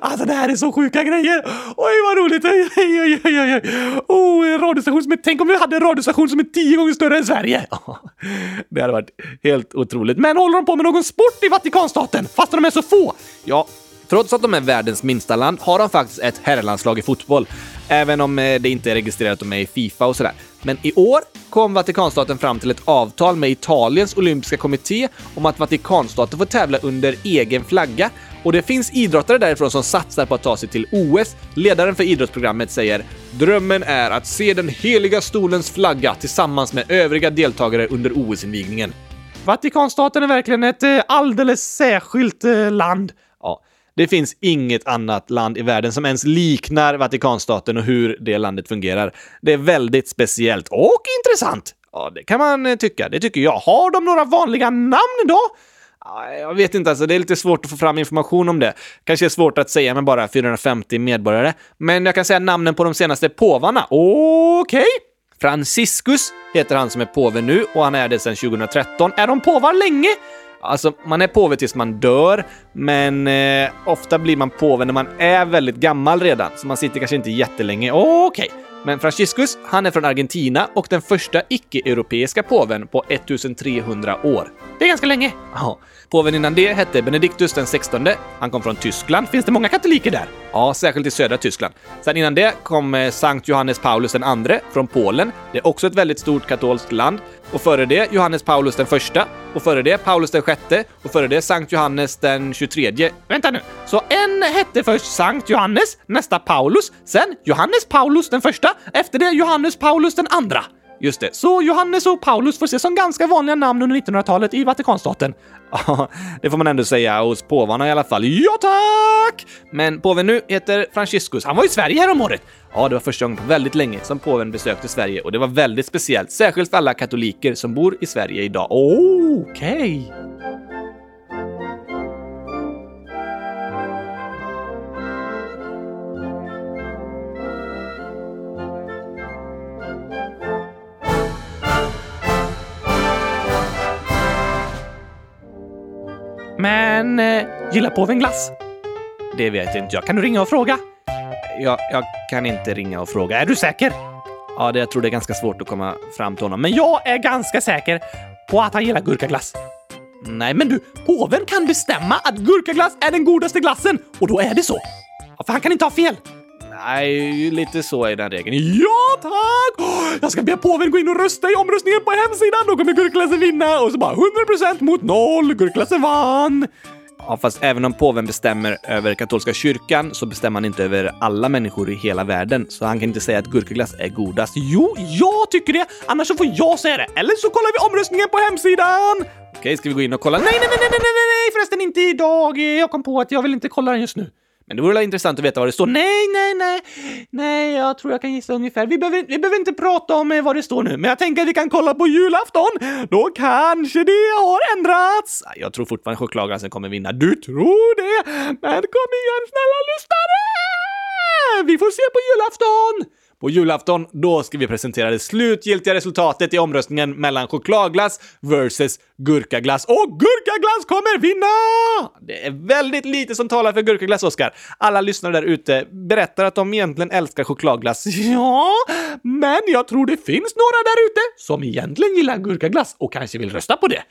Alltså 0.00 0.26
det 0.26 0.32
här 0.32 0.48
är 0.48 0.56
så 0.56 0.72
sjuka 0.72 1.02
grejer! 1.02 1.42
Oj 1.76 1.94
vad 2.04 2.18
roligt! 2.18 2.44
Oj, 2.44 2.68
oj, 2.76 3.20
oj, 3.24 3.40
oj. 3.40 3.62
Oh, 4.08 4.48
en 4.48 4.60
radiostation 4.60 5.02
som 5.02 5.12
är... 5.12 5.16
Tänk 5.16 5.40
om 5.40 5.48
vi 5.48 5.58
hade 5.58 5.76
en 5.76 5.82
radiostation 5.82 6.28
som 6.28 6.40
är 6.40 6.44
tio 6.44 6.76
gånger 6.76 6.92
större 6.92 7.18
än 7.18 7.26
Sverige! 7.26 7.66
Det 8.70 8.80
hade 8.80 8.92
varit 8.92 9.10
helt 9.42 9.74
otroligt. 9.74 10.18
Men 10.18 10.36
håller 10.36 10.56
de 10.58 10.66
på 10.66 10.76
med 10.76 10.84
någon 10.84 11.04
sport 11.04 11.42
i 11.42 11.48
Vatikanstaten? 11.48 12.28
Fast 12.34 12.52
de 12.52 12.64
är 12.64 12.70
så 12.70 12.82
få? 12.82 13.14
Ja, 13.44 13.66
Trots 14.08 14.32
att 14.32 14.42
de 14.42 14.54
är 14.54 14.60
världens 14.60 15.02
minsta 15.02 15.36
land 15.36 15.58
har 15.60 15.78
de 15.78 15.90
faktiskt 15.90 16.18
ett 16.18 16.40
herrlandslag 16.42 16.98
i 16.98 17.02
fotboll. 17.02 17.46
Även 17.88 18.20
om 18.20 18.38
eh, 18.38 18.60
det 18.60 18.68
inte 18.68 18.90
är 18.90 18.94
registrerat 18.94 19.32
att 19.32 19.38
de 19.38 19.52
är 19.52 19.58
i 19.58 19.66
Fifa 19.66 20.06
och 20.06 20.16
sådär. 20.16 20.32
Men 20.66 20.78
i 20.82 20.92
år 20.92 21.20
kom 21.50 21.74
Vatikanstaten 21.74 22.38
fram 22.38 22.58
till 22.58 22.70
ett 22.70 22.82
avtal 22.84 23.36
med 23.36 23.50
Italiens 23.50 24.16
olympiska 24.16 24.56
kommitté 24.56 25.08
om 25.34 25.46
att 25.46 25.58
Vatikanstaten 25.58 26.38
får 26.38 26.46
tävla 26.46 26.78
under 26.78 27.14
egen 27.24 27.64
flagga 27.64 28.10
och 28.42 28.52
det 28.52 28.62
finns 28.62 28.90
idrottare 28.92 29.38
därifrån 29.38 29.70
som 29.70 29.82
satsar 29.82 30.26
på 30.26 30.34
att 30.34 30.42
ta 30.42 30.56
sig 30.56 30.68
till 30.68 30.86
OS. 30.92 31.36
Ledaren 31.54 31.94
för 31.94 32.04
idrottsprogrammet 32.04 32.70
säger 32.70 33.04
“Drömmen 33.30 33.82
är 33.82 34.10
att 34.10 34.26
se 34.26 34.54
den 34.54 34.68
heliga 34.68 35.20
stolens 35.20 35.70
flagga 35.70 36.14
tillsammans 36.14 36.72
med 36.72 36.90
övriga 36.90 37.30
deltagare 37.30 37.86
under 37.86 38.12
OS-invigningen”. 38.14 38.92
Vatikanstaten 39.44 40.22
är 40.22 40.26
verkligen 40.26 40.64
ett 40.64 40.82
eh, 40.82 41.00
alldeles 41.08 41.76
särskilt 41.76 42.44
eh, 42.44 42.70
land. 42.70 43.12
Det 43.96 44.08
finns 44.08 44.36
inget 44.40 44.86
annat 44.86 45.30
land 45.30 45.58
i 45.58 45.62
världen 45.62 45.92
som 45.92 46.06
ens 46.06 46.24
liknar 46.24 46.94
Vatikanstaten 46.94 47.76
och 47.76 47.82
hur 47.82 48.18
det 48.20 48.38
landet 48.38 48.68
fungerar. 48.68 49.12
Det 49.42 49.52
är 49.52 49.56
väldigt 49.56 50.08
speciellt 50.08 50.68
och 50.68 51.02
intressant. 51.18 51.74
Ja, 51.92 52.10
det 52.14 52.22
kan 52.22 52.38
man 52.38 52.66
eh, 52.66 52.76
tycka. 52.76 53.08
Det 53.08 53.20
tycker 53.20 53.40
jag. 53.40 53.58
Har 53.58 53.90
de 53.90 54.04
några 54.04 54.24
vanliga 54.24 54.70
namn 54.70 55.26
då? 55.28 55.40
Jag 56.40 56.54
vet 56.54 56.74
inte, 56.74 56.90
alltså 56.90 57.06
det 57.06 57.14
är 57.14 57.18
lite 57.18 57.36
svårt 57.36 57.64
att 57.64 57.70
få 57.70 57.76
fram 57.76 57.98
information 57.98 58.48
om 58.48 58.58
det. 58.58 58.74
Kanske 59.04 59.26
är 59.26 59.30
svårt 59.30 59.58
att 59.58 59.70
säga 59.70 59.94
med 59.94 60.04
bara 60.04 60.28
450 60.28 60.98
medborgare. 60.98 61.52
Men 61.78 62.06
jag 62.06 62.14
kan 62.14 62.24
säga 62.24 62.38
namnen 62.38 62.74
på 62.74 62.84
de 62.84 62.94
senaste 62.94 63.28
påvarna. 63.28 63.86
Okej? 63.90 64.80
Okay. 64.80 64.84
Franciscus 65.40 66.32
heter 66.54 66.76
han 66.76 66.90
som 66.90 67.00
är 67.00 67.06
påve 67.06 67.40
nu 67.40 67.64
och 67.74 67.84
han 67.84 67.94
är 67.94 68.08
det 68.08 68.18
sedan 68.18 68.36
2013. 68.36 69.12
Är 69.16 69.26
de 69.26 69.40
påvar 69.40 69.72
länge? 69.72 70.08
Alltså, 70.66 70.92
man 71.04 71.22
är 71.22 71.26
påve 71.26 71.56
tills 71.56 71.74
man 71.74 71.92
dör, 71.92 72.46
men 72.72 73.26
eh, 73.26 73.70
ofta 73.86 74.18
blir 74.18 74.36
man 74.36 74.50
påve 74.50 74.84
när 74.84 74.92
man 74.92 75.06
är 75.18 75.44
väldigt 75.46 75.76
gammal 75.76 76.20
redan, 76.20 76.50
så 76.56 76.66
man 76.66 76.76
sitter 76.76 76.98
kanske 76.98 77.16
inte 77.16 77.30
jättelänge. 77.30 77.92
Okej. 77.92 78.48
Okay. 78.52 78.66
Men 78.86 78.98
Franciscus, 78.98 79.58
han 79.64 79.86
är 79.86 79.90
från 79.90 80.04
Argentina 80.04 80.68
och 80.74 80.86
den 80.90 81.02
första 81.02 81.42
icke-europeiska 81.48 82.42
påven 82.42 82.86
på 82.86 83.04
1300 83.08 84.26
år. 84.26 84.52
Det 84.78 84.84
är 84.84 84.88
ganska 84.88 85.06
länge. 85.06 85.32
Ja. 85.54 85.78
Påven 86.10 86.34
innan 86.34 86.54
det 86.54 86.72
hette 86.72 87.02
Benedictus 87.02 87.52
den 87.52 87.66
16. 87.66 88.08
Han 88.38 88.50
kom 88.50 88.62
från 88.62 88.76
Tyskland. 88.76 89.28
Finns 89.28 89.44
det 89.44 89.52
många 89.52 89.68
katoliker 89.68 90.10
där? 90.10 90.26
Ja, 90.52 90.74
särskilt 90.74 91.06
i 91.06 91.10
södra 91.10 91.36
Tyskland. 91.36 91.74
Sen 92.02 92.16
innan 92.16 92.34
det 92.34 92.54
kom 92.62 92.94
eh, 92.94 93.10
Sankt 93.10 93.48
Johannes 93.48 93.78
Paulus 93.78 94.12
den 94.12 94.22
andre 94.24 94.60
från 94.72 94.86
Polen. 94.86 95.32
Det 95.52 95.58
är 95.58 95.66
också 95.66 95.86
ett 95.86 95.94
väldigt 95.94 96.18
stort 96.18 96.46
katolskt 96.46 96.92
land. 96.92 97.18
Och 97.52 97.60
före 97.60 97.86
det 97.86 98.12
Johannes 98.12 98.42
Paulus 98.42 98.76
den 98.76 98.86
första. 98.86 99.26
Och 99.56 99.62
före 99.62 99.82
det 99.82 99.98
Paulus 99.98 100.30
den 100.30 100.42
sjätte. 100.42 100.84
Och 101.02 101.12
före 101.12 101.28
det 101.28 101.42
Sankt 101.42 101.72
Johannes 101.72 102.16
den 102.16 102.54
23. 102.54 103.10
Vänta 103.28 103.50
nu. 103.50 103.60
Så 103.86 104.02
en 104.08 104.42
hette 104.42 104.84
först 104.84 105.04
Sankt 105.04 105.50
Johannes, 105.50 105.98
nästa 106.06 106.38
Paulus, 106.38 106.92
sen 107.04 107.36
Johannes 107.44 107.84
Paulus 107.88 108.30
den 108.30 108.40
första, 108.40 108.68
efter 108.94 109.18
det 109.18 109.30
Johannes 109.30 109.76
Paulus 109.76 110.14
den 110.14 110.26
andra. 110.30 110.64
Just 111.00 111.20
det, 111.20 111.34
så 111.36 111.62
Johannes 111.62 112.06
och 112.06 112.20
Paulus 112.20 112.58
får 112.58 112.66
ses 112.66 112.82
som 112.82 112.94
ganska 112.94 113.26
vanliga 113.26 113.54
namn 113.54 113.82
under 113.82 113.96
1900-talet 113.96 114.54
i 114.54 114.64
Vatikanstaten. 114.64 115.34
Ja, 115.86 116.08
det 116.42 116.50
får 116.50 116.58
man 116.58 116.66
ändå 116.66 116.84
säga 116.84 117.22
hos 117.22 117.42
påvarna 117.42 117.88
i 117.88 117.90
alla 117.90 118.04
fall. 118.04 118.24
Ja, 118.24 118.58
tack! 118.60 119.46
Men 119.72 120.00
påven 120.00 120.26
nu 120.26 120.40
heter 120.48 120.86
Franciscus. 120.94 121.44
Han 121.44 121.56
var 121.56 121.64
i 121.64 121.68
Sverige 121.68 122.00
häromåret. 122.00 122.42
Ja, 122.74 122.88
det 122.88 122.94
var 122.94 123.00
första 123.00 123.24
gången 123.24 123.36
på 123.36 123.44
väldigt 123.48 123.74
länge 123.74 124.00
som 124.02 124.18
påven 124.18 124.50
besökte 124.50 124.88
Sverige 124.88 125.20
och 125.20 125.32
det 125.32 125.38
var 125.38 125.46
väldigt 125.46 125.86
speciellt, 125.86 126.30
särskilt 126.30 126.70
för 126.70 126.76
alla 126.76 126.94
katoliker 126.94 127.54
som 127.54 127.74
bor 127.74 127.96
i 128.00 128.06
Sverige 128.06 128.42
idag. 128.42 128.66
Okej! 128.70 130.12
Okay. 130.12 130.75
Men 147.06 147.18
eh, 147.18 147.46
gillar 147.72 147.90
påven 147.90 148.18
glass? 148.18 148.50
Det 149.36 149.50
vet 149.50 149.74
inte 149.74 149.96
jag. 149.96 150.04
Kan 150.04 150.16
du 150.16 150.22
ringa 150.22 150.42
och 150.42 150.48
fråga? 150.48 150.78
Jag, 151.60 151.78
jag 151.92 152.04
kan 152.30 152.46
inte 152.46 152.74
ringa 152.74 153.00
och 153.00 153.08
fråga. 153.08 153.40
Är 153.40 153.46
du 153.46 153.56
säker? 153.56 153.92
Ja, 154.58 154.72
det, 154.72 154.78
jag 154.78 154.90
tror 154.90 155.02
det 155.02 155.08
är 155.08 155.10
ganska 155.10 155.34
svårt 155.34 155.60
att 155.60 155.68
komma 155.68 155.94
fram 156.16 156.36
till 156.36 156.44
honom. 156.44 156.60
Men 156.60 156.72
jag 156.72 157.06
är 157.06 157.18
ganska 157.18 157.60
säker 157.60 158.00
på 158.50 158.62
att 158.62 158.74
han 158.74 158.84
gillar 158.84 159.00
gurkaglass. 159.00 159.52
Nej, 160.26 160.54
men 160.54 160.68
du, 160.68 160.80
påven 161.06 161.40
kan 161.46 161.66
bestämma 161.66 162.14
att 162.14 162.36
gurkaglass 162.36 162.96
är 163.00 163.10
den 163.10 163.24
godaste 163.24 163.60
glassen 163.60 163.98
och 164.18 164.28
då 164.28 164.40
är 164.40 164.54
det 164.54 164.62
så. 164.62 164.78
Ja, 165.38 165.44
för 165.46 165.52
han 165.52 165.60
kan 165.60 165.72
inte 165.72 165.84
ha 165.84 165.90
fel. 165.90 166.16
Nej, 166.86 167.50
lite 167.50 167.82
så 167.82 168.04
är 168.04 168.16
den 168.16 168.30
regeln. 168.30 168.56
Ja, 168.56 169.22
tack! 169.22 169.88
Jag 170.22 170.32
ska 170.32 170.42
be 170.42 170.56
påven 170.56 170.90
gå 170.90 170.98
in 170.98 171.08
och 171.08 171.20
rösta 171.20 171.50
i 171.50 171.54
omröstningen 171.54 172.00
på 172.04 172.10
hemsidan. 172.10 172.60
Då 172.66 172.76
kommer 172.76 172.92
gurkklassen 172.92 173.40
vinna. 173.40 173.80
Och 173.80 173.92
så 173.92 173.98
bara 173.98 174.14
100% 174.14 174.82
mot 174.82 175.02
noll. 175.02 175.54
Gurkklassen 175.54 176.02
vann. 176.02 176.66
Ja, 177.18 177.36
fast 177.36 177.58
även 177.62 177.84
om 177.84 177.92
påven 177.92 178.26
bestämmer 178.26 178.78
över 178.88 179.14
katolska 179.14 179.52
kyrkan 179.52 180.14
så 180.14 180.26
bestämmer 180.26 180.56
han 180.60 180.64
inte 180.64 180.84
över 180.84 181.14
alla 181.20 181.48
människor 181.48 181.90
i 181.90 181.94
hela 181.94 182.24
världen. 182.24 182.66
Så 182.68 182.84
han 182.84 183.00
kan 183.00 183.08
inte 183.08 183.20
säga 183.20 183.38
att 183.38 183.46
gurkaglass 183.46 183.94
är 183.98 184.08
godast. 184.08 184.52
Jo, 184.56 184.94
jag 184.98 185.50
tycker 185.50 185.72
det. 185.72 185.86
Annars 186.06 186.28
så 186.28 186.34
får 186.34 186.46
jag 186.54 186.78
säga 186.78 186.96
det. 186.96 187.06
Eller 187.16 187.34
så 187.36 187.50
kollar 187.50 187.72
vi 187.72 187.90
omröstningen 187.90 188.28
på 188.30 188.38
hemsidan. 188.38 189.24
Okej, 189.58 189.76
ska 189.76 189.88
vi 189.88 189.94
gå 189.94 190.02
in 190.02 190.12
och 190.12 190.20
kolla? 190.20 190.38
Nej, 190.38 190.46
nej, 190.52 190.60
nej, 190.60 190.78
nej, 190.80 190.88
nej, 190.90 191.00
nej, 191.02 191.26
nej, 191.34 191.52
förresten 191.52 191.80
inte 191.80 192.00
idag. 192.00 192.58
Jag 192.58 192.90
kom 192.90 193.02
på 193.02 193.20
att 193.20 193.30
jag 193.30 193.42
vill 193.42 193.52
inte 193.52 193.68
kolla 193.68 193.92
den 193.92 194.00
just 194.00 194.16
nu. 194.16 194.30
Men 194.68 194.76
det 194.76 194.82
vore 194.82 195.04
intressant 195.04 195.38
att 195.38 195.44
veta 195.44 195.60
vad 195.60 195.68
det 195.68 195.72
står. 195.72 195.86
Nej, 195.86 196.28
nej, 196.32 196.54
nej. 196.54 196.80
Nej, 197.30 197.74
jag 197.74 197.98
tror 197.98 198.12
jag 198.12 198.20
kan 198.20 198.32
gissa 198.32 198.52
ungefär. 198.54 198.86
Vi 198.86 198.98
behöver, 198.98 199.24
vi 199.28 199.38
behöver 199.38 199.58
inte 199.58 199.72
prata 199.72 200.14
om 200.14 200.32
eh, 200.32 200.42
vad 200.42 200.56
det 200.56 200.62
står 200.62 200.82
nu, 200.82 200.96
men 200.96 201.08
jag 201.08 201.18
tänker 201.18 201.42
att 201.42 201.48
vi 201.48 201.54
kan 201.54 201.70
kolla 201.70 201.94
på 201.94 202.06
julafton. 202.06 202.70
Då 203.10 203.30
kanske 203.34 204.04
det 204.04 204.26
har 204.40 204.76
ändrats. 204.76 205.42
Jag 205.56 205.72
tror 205.72 205.84
fortfarande 205.86 206.18
chokladglassen 206.18 206.70
kommer 206.70 206.88
vinna. 206.88 207.12
Du 207.12 207.34
tror 207.34 207.96
det? 208.02 208.30
Men 208.62 208.82
kom 208.96 209.10
igen, 209.20 209.42
snälla 209.52 209.78
lyssnare! 209.90 210.42
Vi 211.66 211.78
får 211.78 211.90
se 211.90 212.02
på 212.14 212.20
julafton! 212.28 212.94
På 213.40 213.50
julafton, 213.50 214.06
då 214.12 214.42
ska 214.42 214.58
vi 214.58 214.66
presentera 214.66 215.10
det 215.10 215.18
slutgiltiga 215.18 215.94
resultatet 215.94 216.54
i 216.54 216.58
omröstningen 216.58 217.10
mellan 217.10 217.48
chokladglass 217.48 218.20
versus 218.40 219.00
gurkaglass. 219.16 219.84
Och 219.84 220.20
gurkaglass 220.20 220.84
kommer 220.86 221.18
vinna! 221.18 221.46
Det 222.20 222.46
är 222.46 222.66
väldigt 222.66 223.04
lite 223.04 223.34
som 223.34 223.48
talar 223.48 223.72
för 223.72 223.82
gurkaglass, 223.82 224.22
Oskar. 224.22 224.54
Alla 224.78 225.00
lyssnare 225.00 225.32
där 225.32 225.42
ute 225.42 225.86
berättar 225.90 226.44
att 226.44 226.54
de 226.54 226.74
egentligen 226.74 227.10
älskar 227.10 227.44
chokladglass. 227.44 228.06
Ja, 228.16 228.72
men 229.22 229.60
jag 229.66 229.88
tror 229.88 230.06
det 230.06 230.16
finns 230.16 230.56
några 230.56 230.82
där 230.84 231.06
ute 231.06 231.20
som 231.36 231.64
egentligen 231.64 232.16
gillar 232.16 232.38
gurkaglass 232.38 232.96
och 232.98 233.12
kanske 233.12 233.38
vill 233.38 233.50
rösta 233.50 233.76
på 233.76 233.88
det. 233.88 234.02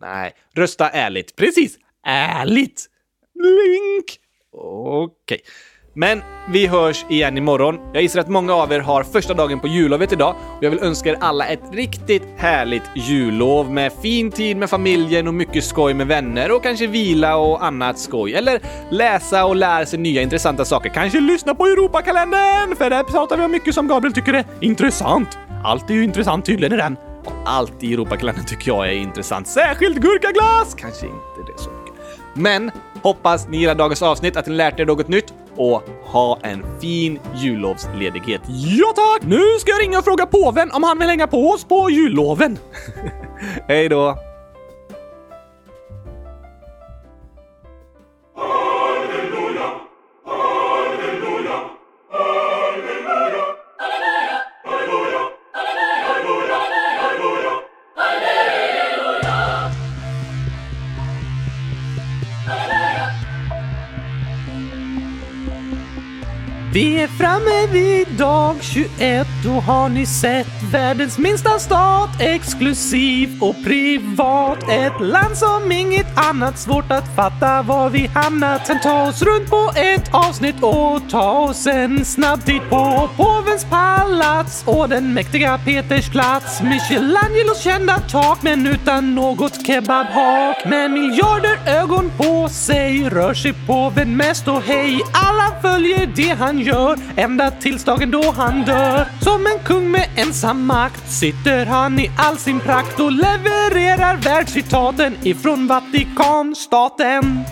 Nej, 0.00 0.32
rösta 0.54 0.88
ärligt. 0.88 1.36
Precis, 1.36 1.78
ärligt. 2.06 2.86
Link! 3.34 4.20
Okej. 4.52 5.04
Okay. 5.04 5.38
Men 5.98 6.22
vi 6.48 6.66
hörs 6.66 7.04
igen 7.08 7.38
imorgon. 7.38 7.78
Jag 7.92 8.02
gissar 8.02 8.20
att 8.20 8.28
många 8.28 8.54
av 8.54 8.72
er 8.72 8.80
har 8.80 9.02
första 9.02 9.34
dagen 9.34 9.60
på 9.60 9.68
jullovet 9.68 10.12
idag 10.12 10.34
och 10.56 10.64
jag 10.64 10.70
vill 10.70 10.78
önska 10.78 11.10
er 11.10 11.16
alla 11.20 11.46
ett 11.46 11.62
riktigt 11.72 12.22
härligt 12.36 12.82
jullov 12.94 13.70
med 13.70 13.92
fin 14.02 14.30
tid 14.30 14.56
med 14.56 14.70
familjen 14.70 15.28
och 15.28 15.34
mycket 15.34 15.64
skoj 15.64 15.94
med 15.94 16.06
vänner 16.06 16.52
och 16.52 16.62
kanske 16.62 16.86
vila 16.86 17.36
och 17.36 17.64
annat 17.64 17.98
skoj. 17.98 18.34
Eller 18.34 18.60
läsa 18.90 19.44
och 19.44 19.56
lära 19.56 19.86
sig 19.86 19.98
nya 19.98 20.22
intressanta 20.22 20.64
saker. 20.64 20.90
Kanske 20.90 21.20
lyssna 21.20 21.54
på 21.54 21.66
Europakalendern, 21.66 22.76
för 22.76 22.90
där 22.90 23.02
pratar 23.02 23.36
vi 23.36 23.44
om 23.44 23.50
mycket 23.50 23.74
som 23.74 23.88
Gabriel 23.88 24.14
tycker 24.14 24.34
är 24.34 24.44
intressant. 24.60 25.38
Allt 25.64 25.90
är 25.90 25.94
ju 25.94 26.04
intressant 26.04 26.44
tydligen 26.44 26.72
i 26.72 26.76
den. 26.76 26.96
Allt 27.44 27.82
i 27.82 27.92
Europakalendern 27.92 28.44
tycker 28.46 28.68
jag 28.68 28.88
är 28.88 28.92
intressant. 28.92 29.48
Särskilt 29.48 29.96
gurkaglass! 29.96 30.74
Kanske 30.74 31.06
inte 31.06 31.52
det 31.52 31.58
så 31.62 31.70
mycket. 31.70 31.94
Men 32.34 32.70
hoppas 33.06 33.48
ni 33.48 33.56
gillar 33.56 33.74
dagens 33.74 34.02
avsnitt, 34.02 34.36
att 34.36 34.46
ni 34.46 34.54
lärt 34.54 34.80
er 34.80 34.86
något 34.86 35.08
nytt 35.08 35.34
och 35.56 35.82
ha 36.04 36.38
en 36.42 36.64
fin 36.80 37.18
jullovsledighet. 37.34 38.40
Ja 38.48 38.92
tack! 38.96 39.22
Nu 39.22 39.40
ska 39.58 39.70
jag 39.70 39.82
ringa 39.82 39.98
och 39.98 40.04
fråga 40.04 40.26
påven 40.26 40.70
om 40.72 40.82
han 40.82 40.98
vill 40.98 41.08
hänga 41.08 41.26
på 41.26 41.50
oss 41.50 41.64
på 41.64 41.90
julloven. 41.90 42.58
Hej 43.68 43.88
då! 43.88 44.16
21, 68.76 69.26
då 69.44 69.50
har 69.50 69.88
ni 69.88 70.06
sett 70.06 70.62
världens 70.72 71.18
minsta 71.18 71.58
stat, 71.58 72.10
exklusiv 72.20 73.42
och 73.42 73.54
privat. 73.64 74.58
Ett 74.70 75.00
land 75.00 75.36
som 75.36 75.72
inget 75.72 76.05
annat, 76.16 76.58
svårt 76.58 76.92
att 76.92 77.16
fatta 77.16 77.62
var 77.62 77.90
vi 77.90 78.06
hamnat. 78.06 78.66
Sen 78.66 78.80
ta 78.82 79.08
oss 79.08 79.22
runt 79.22 79.50
på 79.50 79.72
ett 79.76 80.14
avsnitt 80.14 80.56
och 80.60 81.10
ta 81.10 81.30
oss 81.30 81.66
en 81.66 82.04
snabb 82.04 82.44
titt 82.44 82.70
på 82.70 83.08
påvens 83.16 83.64
palats 83.64 84.62
och 84.66 84.88
den 84.88 85.14
mäktiga 85.14 85.58
Peters 85.64 86.10
plats. 86.10 86.62
Michelangelos 86.62 87.62
kända 87.62 87.98
tak, 87.98 88.42
men 88.42 88.66
utan 88.66 89.14
något 89.14 89.66
kebabhak. 89.66 90.64
Med 90.64 90.90
miljarder 90.90 91.58
ögon 91.66 92.10
på 92.16 92.48
sig 92.48 93.08
rör 93.08 93.34
sig 93.34 93.52
påven 93.66 94.16
mest 94.16 94.48
och 94.48 94.62
hej, 94.62 95.00
alla 95.12 95.60
följer 95.62 96.06
det 96.06 96.36
han 96.38 96.58
gör 96.58 96.98
ända 97.16 97.50
tills 97.50 97.84
dagen 97.84 98.10
då 98.10 98.34
han 98.36 98.64
dör. 98.64 99.06
Som 99.20 99.46
en 99.46 99.58
kung 99.64 99.90
med 99.90 100.08
ensam 100.16 100.66
makt 100.66 101.10
sitter 101.10 101.66
han 101.66 101.98
i 101.98 102.10
all 102.16 102.36
sin 102.36 102.60
prakt 102.60 103.00
och 103.00 103.12
levererar 103.12 104.16
världscitaten 104.16 105.16
ifrån 105.22 105.66
Vatikanstaten. 106.14 107.44